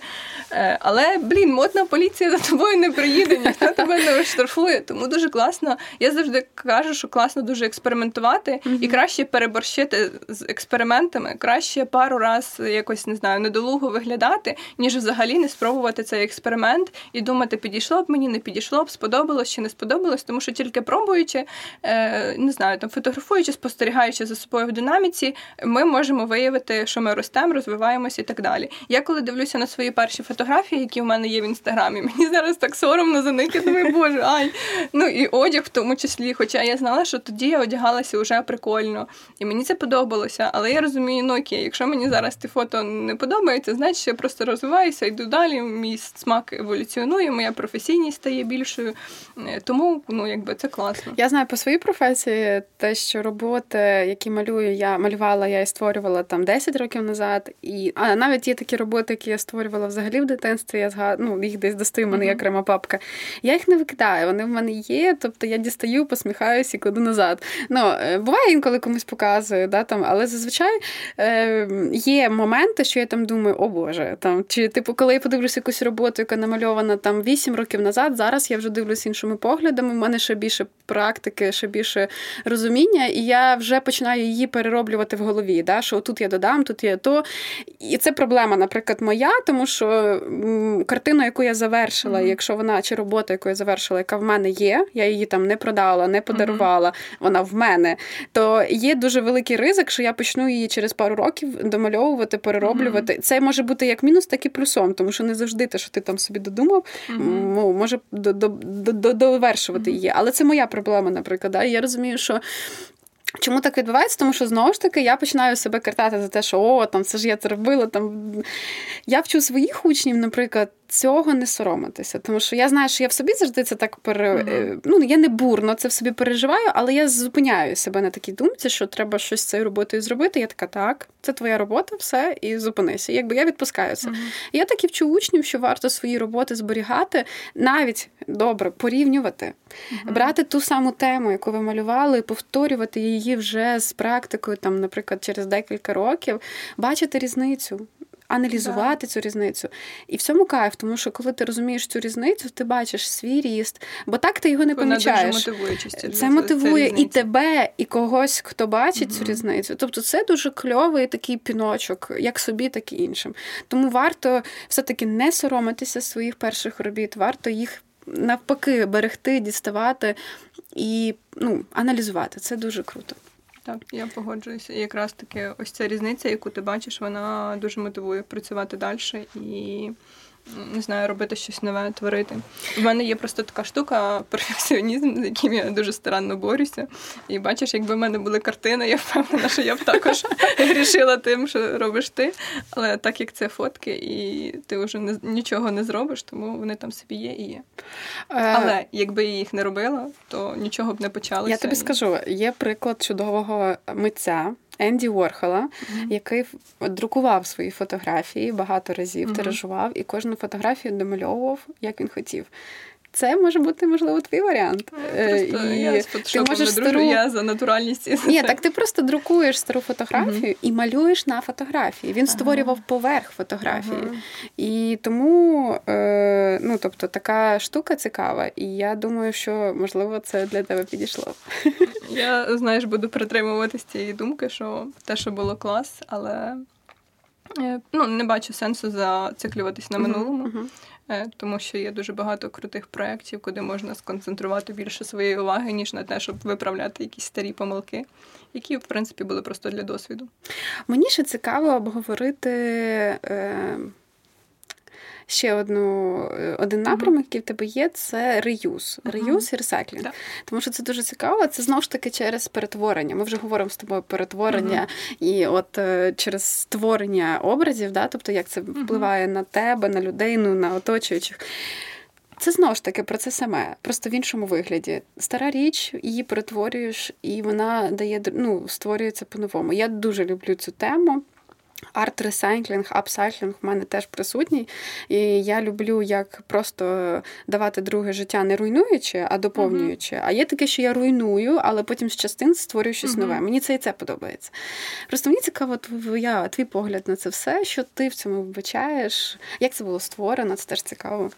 Е, 0.52 0.78
але, 0.82 1.18
блін, 1.18 1.54
модна 1.54 1.86
поліція 1.86 2.32
за 2.32 2.38
тобою 2.38 2.78
не 2.78 2.92
приїде, 2.92 3.38
ніхто 3.38 3.68
тебе 3.68 4.04
не 4.06 4.20
оштрафує. 4.20 4.80
Тому 4.80 5.08
дуже 5.08 5.30
класно. 5.30 5.78
Я 6.00 6.12
завжди 6.12 6.48
кажу, 6.56 6.94
що 6.94 7.08
класно 7.08 7.42
дуже 7.42 7.66
експериментувати 7.66 8.62
і 8.82 8.88
краще 8.88 9.26
переборщити 9.26 10.12
з 10.28 10.42
експериментами, 10.42 11.36
краще 11.38 11.86
пару 11.86 12.18
раз 12.18 12.58
якось 12.60 13.08
не 13.08 13.16
знаю, 13.16 13.40
недолуго 13.40 13.90
виглядати, 13.90 14.58
ніж 14.78 14.96
взагалі 14.96 15.45
не 15.46 15.50
спробувати 15.50 16.04
цей 16.04 16.24
експеримент 16.24 16.94
і 17.14 17.22
думати, 17.22 17.58
підійшло 17.58 18.04
б 18.04 18.06
мені, 18.08 18.28
не 18.28 18.40
підійшло 18.40 18.84
б, 18.84 18.90
сподобалось 18.90 19.50
чи 19.50 19.62
не 19.62 19.70
сподобалось, 19.70 20.24
тому 20.24 20.42
що 20.42 20.52
тільки 20.52 20.82
пробуючи, 20.82 21.46
е, 21.84 22.36
не 22.38 22.52
знаю, 22.52 22.80
там 22.80 22.90
фотографуючи, 22.90 23.52
спостерігаючи 23.52 24.26
за 24.26 24.36
собою 24.36 24.68
в 24.68 24.72
динаміці, 24.72 25.36
ми 25.64 25.86
можемо 25.86 26.26
виявити, 26.26 26.88
що 26.88 27.02
ми 27.02 27.14
ростемо, 27.14 27.54
розвиваємося 27.54 28.22
і 28.22 28.26
так 28.26 28.42
далі. 28.42 28.70
Я 28.90 29.02
коли 29.02 29.22
дивлюся 29.22 29.58
на 29.58 29.68
свої 29.68 29.92
перші 29.92 30.24
фотографії, 30.24 30.82
які 30.82 31.02
в 31.02 31.06
мене 31.06 31.28
є 31.28 31.42
в 31.42 31.46
інстаграмі, 31.46 32.02
мені 32.18 32.30
зараз 32.32 32.58
так 32.58 32.76
соромно 32.76 33.22
за 33.22 33.32
них, 33.32 33.56
я 33.56 33.62
думаю, 33.62 33.92
боже, 33.92 34.22
ай. 34.22 34.52
Ну 34.94 35.08
і 35.08 35.28
одяг 35.28 35.64
в 35.64 35.70
тому 35.70 35.96
числі. 35.96 36.34
Хоча 36.34 36.64
я 36.64 36.78
знала, 36.78 37.06
що 37.06 37.20
тоді 37.20 37.48
я 37.48 37.62
одягалася 37.62 38.20
вже 38.20 38.42
прикольно, 38.42 39.08
і 39.40 39.46
мені 39.46 39.64
це 39.64 39.76
подобалося. 39.76 40.50
Але 40.54 40.72
я 40.72 40.82
розумію, 40.82 41.24
ну 41.24 41.40
окей, 41.40 41.64
якщо 41.64 41.88
мені 41.88 42.10
зараз 42.10 42.36
ті 42.36 42.48
фото 42.48 42.84
не 42.84 43.16
подобається, 43.16 43.76
значить 43.76 44.08
я 44.08 44.14
просто 44.14 44.46
розвиваюся, 44.46 45.06
йду 45.06 45.26
далі. 45.36 45.62
Мій 45.62 45.98
смак 45.98 46.54
еволюціонує, 46.54 47.32
моя 47.32 47.52
професійність 47.52 48.18
стає 48.18 48.44
більшою. 48.44 48.94
Е, 49.38 49.62
тому 49.64 50.02
ну 50.08 50.28
якби 50.28 50.56
це 50.56 50.68
класно. 50.68 51.14
Я 51.18 51.30
знаю 51.30 51.46
по 51.46 51.58
своїй 51.58 51.78
професії 51.78 52.62
те, 52.78 52.96
що 52.96 53.22
роботи, 53.22 53.78
які 54.08 54.30
малюю, 54.30 54.74
я 54.74 54.98
малювала, 54.98 55.48
я 55.48 55.60
і 55.62 55.66
створювала 55.66 56.24
там 56.24 56.44
10 56.44 56.76
років 56.76 57.04
назад. 57.04 57.52
І 57.62 57.92
а 57.96 58.16
навіть 58.16 58.48
є 58.48 58.54
такі 58.54 58.76
роботи, 58.76 59.14
які 59.14 59.30
я 59.30 59.38
створювала 59.38 59.88
взагалі 59.88 60.22
в 60.22 60.26
дитинстві. 60.26 60.80
Я 60.80 60.90
згад... 60.90 61.20
ну, 61.20 61.44
їх 61.44 61.58
десь 61.58 61.76
достаю, 61.76 62.08
в 62.08 62.12
мене 62.12 62.26
є 62.26 62.36
окрема 62.36 62.64
папка. 62.64 63.00
Я 63.42 63.54
їх 63.54 63.68
не 63.68 63.78
викидаю, 63.78 64.28
вони 64.28 64.46
в 64.46 64.48
мене 64.48 64.72
є. 64.72 65.18
Тобто 65.22 65.48
я 65.48 65.58
дістаю, 65.58 66.06
посміхаюся 66.06 66.78
і 66.78 66.80
кладу 66.80 67.02
назад. 67.02 67.44
Ну, 67.70 67.80
е, 67.80 68.18
буває 68.18 68.52
інколи 68.52 68.80
комусь 68.80 69.04
показую, 69.04 69.68
да, 69.68 69.84
там, 69.84 70.04
але 70.08 70.28
зазвичай 70.28 70.80
е, 71.20 71.68
є 71.94 72.30
моменти, 72.30 72.84
що 72.84 73.00
я 73.00 73.06
там 73.06 73.26
думаю, 73.26 73.56
о 73.56 73.70
Боже, 73.70 74.18
там 74.20 74.46
чи 74.48 74.68
типу, 74.68 74.94
коли 74.94 75.14
я 75.14 75.20
подивлюся 75.26 75.60
якусь 75.60 75.82
роботу, 75.82 76.22
яка 76.22 76.36
намальована 76.36 76.98
там 76.98 77.22
8 77.22 77.56
років 77.56 77.82
назад. 77.82 78.18
Зараз 78.18 78.52
я 78.52 78.58
вже 78.58 78.70
дивлюсь 78.70 79.06
іншими 79.06 79.36
поглядами. 79.36 79.90
У 79.90 79.98
мене 79.98 80.20
ще 80.20 80.36
більше 80.36 80.66
практики, 80.86 81.52
ще 81.52 81.68
більше 81.68 82.08
розуміння, 82.46 83.06
і 83.06 83.20
я 83.20 83.56
вже 83.56 83.80
починаю 83.80 84.22
її 84.24 84.48
перероблювати 84.48 85.16
в 85.16 85.20
голові. 85.20 85.64
Да? 85.64 85.82
Що 85.82 86.00
тут 86.00 86.22
я 86.22 86.28
додам, 86.28 86.64
тут 86.64 86.84
є 86.84 86.98
то. 86.98 87.24
І 87.80 87.98
це 87.98 88.12
проблема, 88.12 88.58
наприклад, 88.58 89.02
моя, 89.02 89.32
тому 89.46 89.66
що 89.66 89.86
картину, 90.88 91.24
яку 91.24 91.44
я 91.44 91.54
завершила, 91.54 92.20
mm-hmm. 92.20 92.28
якщо 92.28 92.56
вона 92.56 92.82
чи 92.82 92.96
робота, 92.96 93.34
яку 93.34 93.50
я 93.50 93.56
завершила, 93.56 94.00
яка 94.00 94.18
в 94.18 94.24
мене 94.24 94.50
є, 94.50 94.86
я 94.94 95.08
її 95.08 95.26
там 95.26 95.48
не 95.48 95.58
продала, 95.58 96.08
не 96.08 96.22
подарувала, 96.22 96.90
mm-hmm. 96.90 97.18
вона 97.20 97.42
в 97.42 97.54
мене, 97.54 97.98
то 98.32 98.66
є 98.70 98.96
дуже 98.96 99.22
великий 99.22 99.58
ризик, 99.58 99.92
що 99.92 100.04
я 100.04 100.14
почну 100.14 100.50
її 100.50 100.68
через 100.68 100.94
пару 100.94 101.16
років 101.16 101.64
домальовувати, 101.64 102.38
перероблювати. 102.38 103.14
Mm-hmm. 103.14 103.22
Це 103.22 103.42
може 103.42 103.64
бути 103.64 103.86
як 103.86 104.04
мінус, 104.04 104.26
так 104.26 104.46
і 104.46 104.50
плюсом, 104.50 104.94
тому 104.94 105.12
що 105.16 105.24
не 105.24 105.36
завжди 105.36 105.68
те, 105.68 105.78
що 105.78 105.90
ти 105.90 106.02
там 106.02 106.18
собі 106.18 106.40
додумав, 106.40 106.86
mm-hmm. 107.10 107.74
може 107.74 108.00
довершувати 109.14 109.92
її. 109.92 110.14
Але 110.16 110.32
це 110.32 110.44
моя 110.44 110.68
проблема, 110.68 111.10
наприклад. 111.10 111.52
Да? 111.52 111.64
Я 111.64 111.82
розумію, 111.82 112.18
що 112.18 112.40
Чому 113.40 113.62
так 113.62 113.78
відбувається? 113.78 114.18
Тому 114.20 114.34
що 114.34 114.48
знову 114.48 114.74
ж 114.74 114.82
таки 114.82 115.02
я 115.02 115.16
починаю 115.16 115.56
себе 115.56 115.80
картати 115.80 116.22
за 116.22 116.28
те, 116.28 116.42
що 116.42 116.62
о, 116.62 116.86
там 116.86 117.04
це 117.04 117.18
ж 117.18 117.28
я 117.28 117.38
це 117.38 117.50
робила. 117.50 117.86
Там 117.86 118.34
я 119.08 119.22
вчу 119.22 119.42
своїх 119.42 119.86
учнів, 119.86 120.18
наприклад, 120.18 120.70
цього 121.00 121.34
не 121.34 121.48
соромитися. 121.48 122.20
Тому 122.20 122.40
що 122.40 122.56
я 122.56 122.70
знаю, 122.70 122.90
що 122.90 123.04
я 123.04 123.08
в 123.08 123.12
собі 123.12 123.34
завжди 123.34 123.64
це 123.64 123.76
так 123.76 123.98
пере... 123.98 124.36
Mm-hmm. 124.36 124.80
Ну, 124.84 125.04
я 125.04 125.18
не 125.18 125.28
бурно 125.28 125.74
це 125.74 125.88
в 125.88 125.92
собі 125.92 126.12
переживаю, 126.12 126.72
але 126.74 126.94
я 126.94 127.08
зупиняю 127.08 127.76
себе 127.76 128.02
на 128.02 128.10
такій 128.10 128.32
думці, 128.32 128.70
що 128.70 128.88
треба 128.88 129.20
щось 129.20 129.42
з 129.42 129.46
цією 129.46 129.64
роботою 129.64 130.02
зробити. 130.02 130.40
Я 130.40 130.48
така, 130.48 130.68
так, 130.68 131.08
це 131.22 131.34
твоя 131.34 131.58
робота, 131.58 131.96
все, 131.96 132.36
і 132.42 132.58
зупинися. 132.58 133.12
Якби 133.12 133.36
я 133.36 133.46
відпускаю 133.46 133.96
це. 133.96 134.10
Mm-hmm. 134.10 134.50
Я 134.54 134.66
так 134.66 134.84
і 134.84 134.88
вчу 134.88 135.10
учнів, 135.10 135.46
що 135.46 135.60
варто 135.60 135.90
свої 135.90 136.18
роботи 136.18 136.56
зберігати, 136.56 137.26
навіть 137.56 138.10
добре 138.28 138.72
порівнювати, 138.72 139.46
mm-hmm. 139.46 140.14
брати 140.14 140.44
ту 140.44 140.62
саму 140.62 140.92
тему, 140.92 141.32
яку 141.32 141.52
ви 141.52 141.62
малювали, 141.62 142.22
повторювати 142.22 143.00
її 143.00 143.36
вже 143.36 143.80
з 143.80 143.94
практикою, 143.94 144.58
там, 144.58 144.80
наприклад, 144.80 145.24
через 145.24 145.46
декілька 145.46 145.94
років, 145.94 146.42
бачити 146.78 147.20
різницю 147.20 147.88
аналізувати 148.28 149.08
цю 149.08 149.20
різницю. 149.20 149.70
І 150.08 150.18
в 150.18 150.22
цьому 150.22 150.46
кайф, 150.46 150.76
тому 150.76 150.98
що 150.98 151.12
коли 151.12 151.34
ти 151.34 151.46
розумієш 151.46 151.88
цю 151.88 152.00
різницю, 152.00 152.50
ти 152.50 152.64
бачиш 152.64 153.12
свій 153.12 153.42
ріст, 153.42 153.82
бо 154.06 154.18
так 154.18 154.40
ти 154.40 154.50
його 154.50 154.66
не 154.66 154.74
Вона 154.74 154.88
помічаєш. 154.88 155.36
Дуже 155.36 155.52
мотивує 155.52 155.78
частіше. 155.78 156.10
Це 156.10 156.30
мотивує 156.30 156.94
і 156.98 157.06
тебе, 157.06 157.70
і 157.78 157.86
когось, 157.86 158.42
хто 158.46 158.68
бачить 158.68 159.10
mm 159.10 159.18
цю 159.18 159.24
різницю. 159.24 159.76
Тобто 159.76 160.02
це 160.02 160.24
дуже 160.24 160.52
кльовий 160.52 161.08
такий 161.08 161.38
піночок, 161.38 162.12
як 162.20 162.40
собі, 162.40 162.70
так 162.70 162.94
і 162.94 163.04
іншим. 163.04 163.36
Тому 163.68 163.90
варто 163.90 164.44
все-таки 164.68 165.06
не 165.06 165.32
соромитися 165.32 166.02
своїх 166.02 166.36
перших 166.36 166.80
робіт, 166.80 167.16
варто 167.16 167.50
їх 167.50 167.84
навпаки 168.08 168.86
берегти, 168.86 169.40
діставати 169.40 170.16
і 170.76 171.16
ну, 171.36 171.66
аналізувати. 171.72 172.40
Це 172.40 172.58
дуже 172.58 172.84
круто. 172.84 173.16
Так, 173.66 173.78
я 173.92 174.08
погоджуюся. 174.08 174.74
І 174.74 174.80
якраз 174.80 175.14
таки 175.14 175.54
ось 175.58 175.72
ця 175.72 175.88
різниця, 175.88 176.30
яку 176.30 176.50
ти 176.50 176.62
бачиш, 176.62 177.02
вона 177.02 177.58
дуже 177.62 177.82
мотивує 177.82 178.24
працювати 178.24 178.78
далі 178.78 179.00
і 179.36 179.92
не 180.74 180.82
знаю, 180.82 181.08
робити 181.08 181.36
щось 181.36 181.64
нове, 181.64 181.92
творити. 181.92 182.36
У 182.78 182.82
мене 182.82 183.04
є 183.04 183.16
просто 183.16 183.44
така 183.44 183.64
штука, 183.64 184.22
перфекціонізм, 184.30 185.22
з 185.22 185.26
яким 185.26 185.54
я 185.54 185.70
дуже 185.70 185.94
старанно 185.94 186.38
борюся. 186.38 186.88
І 187.28 187.40
бачиш, 187.40 187.74
якби 187.74 187.96
в 187.96 187.98
мене 187.98 188.18
були 188.18 188.40
картини, 188.40 188.90
я 188.90 188.96
впевнена, 188.96 189.50
що 189.50 189.62
я 189.62 189.76
б 189.76 189.80
також 189.84 190.24
рішила 190.60 191.18
тим, 191.18 191.48
що 191.48 191.78
робиш 191.78 192.10
ти. 192.10 192.34
Але 192.72 192.98
так 192.98 193.20
як 193.20 193.34
це 193.34 193.48
фотки, 193.48 193.92
і 193.92 194.52
ти 194.66 194.78
вже 194.78 195.00
не, 195.00 195.20
нічого 195.24 195.72
не 195.72 195.84
зробиш, 195.84 196.24
тому 196.24 196.58
вони 196.58 196.76
там 196.76 196.92
собі 196.92 197.16
є 197.16 197.32
і 197.32 197.44
є. 197.44 197.62
Е, 198.30 198.36
Але 198.36 198.86
якби 198.92 199.26
я 199.26 199.38
їх 199.38 199.54
не 199.54 199.64
робила, 199.64 200.08
то 200.28 200.56
нічого 200.58 200.94
б 200.94 201.02
не 201.02 201.10
почалося. 201.10 201.52
Я 201.52 201.58
тобі 201.58 201.76
скажу, 201.76 202.18
є 202.28 202.52
приклад 202.52 203.02
чудового 203.02 203.76
митця. 203.94 204.54
Енді 204.80 205.10
Ворхола, 205.10 205.70
mm-hmm. 205.70 206.12
який 206.12 206.46
друкував 206.82 207.46
свої 207.46 207.72
фотографії 207.72 208.52
багато 208.52 208.94
разів, 208.94 209.30
mm-hmm. 209.30 209.36
тиражував 209.36 209.92
і 209.98 210.04
кожну 210.04 210.36
фотографію 210.36 210.94
домальовував, 210.94 211.60
як 211.82 212.02
він 212.02 212.08
хотів 212.08 212.46
це 213.16 213.36
може 213.36 213.60
бути, 213.60 213.88
можливо, 213.88 214.22
твій 214.22 214.42
варіант. 214.42 214.92
Е, 215.18 215.46
просто 215.48 215.68
і 215.68 215.80
я 215.80 216.02
з 216.02 216.06
ти 216.06 216.42
можеш 216.42 216.72
стару... 216.72 217.02
я 217.02 217.30
за 217.30 217.44
натуральність. 217.44 218.28
Ні, 218.28 218.44
так 218.44 218.62
ти 218.62 218.70
просто 218.70 219.02
друкуєш 219.02 219.60
стару 219.60 219.82
фотографію 219.82 220.54
uh-huh. 220.54 220.58
і 220.62 220.72
малюєш 220.72 221.28
на 221.28 221.42
фотографії. 221.42 222.14
Він 222.14 222.26
uh-huh. 222.26 222.30
створював 222.30 222.80
поверх 222.86 223.30
фотографії. 223.30 223.98
Uh-huh. 223.98 224.18
І 224.58 225.00
тому, 225.02 225.80
е, 225.90 226.60
ну, 226.62 226.78
тобто, 226.82 227.08
така 227.08 227.60
штука 227.60 227.96
цікава, 227.96 228.50
і 228.56 228.66
я 228.66 228.96
думаю, 228.96 229.34
що, 229.34 229.76
можливо, 229.80 230.20
це 230.20 230.46
для 230.46 230.64
тебе 230.64 230.84
підійшло. 230.84 231.34
Я, 232.16 232.58
знаєш, 232.58 232.84
буду 232.84 233.10
притримуватися 233.10 233.86
цієї 233.92 234.14
думки, 234.14 234.50
що 234.50 234.88
те, 235.06 235.16
що 235.16 235.32
було 235.32 235.56
клас, 235.56 236.02
але 236.08 236.56
е, 237.60 237.80
ну, 237.94 238.08
не 238.08 238.24
бачу 238.24 238.54
сенсу 238.54 238.92
зациклюватись 238.92 239.92
на 239.92 239.98
минулому. 239.98 240.50
Е, 241.10 241.28
тому 241.38 241.60
що 241.60 241.78
є 241.78 241.92
дуже 241.92 242.14
багато 242.14 242.50
крутих 242.50 242.88
проєктів, 242.88 243.42
куди 243.42 243.62
можна 243.62 243.96
сконцентрувати 243.96 244.74
більше 244.74 245.04
своєї 245.04 245.38
уваги, 245.38 245.72
ніж 245.72 245.94
на 245.94 246.04
те, 246.04 246.20
щоб 246.20 246.36
виправляти 246.44 247.04
якісь 247.04 247.24
старі 247.24 247.54
помилки, 247.54 248.06
які, 248.54 248.78
в 248.78 248.84
принципі, 248.88 249.24
були 249.24 249.42
просто 249.42 249.70
для 249.70 249.84
досвіду. 249.84 250.28
Мені 250.88 251.10
ще 251.10 251.24
цікаво 251.24 251.76
обговорити. 251.76 252.50
Е 253.26 253.78
ще 255.28 255.54
одну, 255.54 256.18
е, 256.40 256.56
один 256.60 256.82
напрямок, 256.82 257.26
який 257.26 257.42
в 257.42 257.44
тебе 257.44 257.66
є, 257.66 257.90
це 257.90 258.42
реюз. 258.42 259.00
Реюз 259.04 259.54
і 259.54 259.56
ресайклінг. 259.56 260.04
Да. 260.04 260.12
Тому 260.46 260.62
що 260.62 260.72
це 260.72 260.84
дуже 260.84 261.04
цікаво. 261.04 261.48
Це 261.48 261.64
знову 261.64 261.82
ж 261.82 261.92
таки 261.92 262.10
через 262.10 262.48
перетворення. 262.48 263.16
Ми 263.16 263.24
вже 263.24 263.38
говоримо 263.38 263.70
з 263.70 263.78
тобою 263.78 264.02
перетворення 264.02 264.88
і 265.20 265.48
от 265.48 265.78
е, 265.78 266.14
через 266.18 266.44
створення 266.44 267.40
образів, 267.44 267.92
да? 267.92 268.08
тобто 268.08 268.32
як 268.32 268.48
це 268.48 268.62
впливає 268.62 269.28
на 269.28 269.44
тебе, 269.44 269.90
на 269.90 270.02
людину, 270.02 270.54
на 270.54 270.74
оточуючих. 270.74 271.40
Це 272.38 272.52
знову 272.52 272.76
ж 272.76 272.84
таки 272.84 273.04
про 273.04 273.18
це 273.18 273.32
саме, 273.32 273.76
просто 273.82 274.10
в 274.10 274.14
іншому 274.14 274.46
вигляді. 274.46 275.02
Стара 275.18 275.52
річ, 275.52 275.94
її 276.04 276.24
перетворюєш, 276.24 277.12
і 277.22 277.42
вона 277.42 277.90
дає 277.92 278.22
ну, 278.34 278.68
створюється 278.68 279.26
по-новому. 279.26 279.74
Я 279.74 279.88
дуже 279.88 280.26
люблю 280.26 280.56
цю 280.56 280.72
тему. 280.72 281.24
Арт-ресайклінг, 281.94 282.88
апсайклінг 282.90 283.54
в 283.62 283.66
мене 283.66 283.86
теж 283.86 284.06
присутній. 284.06 284.68
І 285.10 285.18
я 285.44 285.62
люблю 285.62 286.02
як 286.02 286.42
просто 286.48 287.24
давати 287.48 287.82
друге 287.82 288.14
життя, 288.14 288.44
не 288.44 288.56
руйнуючи, 288.56 289.28
а 289.30 289.38
доповнюючи. 289.38 290.16
Uh-huh. 290.16 290.24
А 290.26 290.32
є 290.32 290.46
таке, 290.46 290.68
що 290.68 290.82
я 290.82 290.94
руйную, 290.94 291.60
але 291.64 291.84
потім 291.84 292.10
з 292.10 292.16
частин 292.16 292.56
створюю 292.56 292.94
щось 292.94 293.12
uh-huh. 293.12 293.20
нове. 293.20 293.42
Мені 293.42 293.60
це 293.60 293.74
і 293.74 293.78
це 293.78 293.92
подобається. 293.92 294.52
Просто 295.08 295.30
мені 295.30 295.42
цікаво, 295.42 295.78
твоя, 295.78 296.48
твій 296.48 296.66
погляд 296.66 297.04
на 297.08 297.16
це 297.16 297.30
все, 297.30 297.66
що 297.66 297.84
ти 297.84 298.08
в 298.08 298.16
цьому 298.16 298.42
вбачаєш, 298.42 299.40
як 299.60 299.74
це 299.74 299.84
було 299.84 300.00
створено, 300.00 300.56
це 300.56 300.66
теж 300.66 300.82
цікаво. 300.82 301.32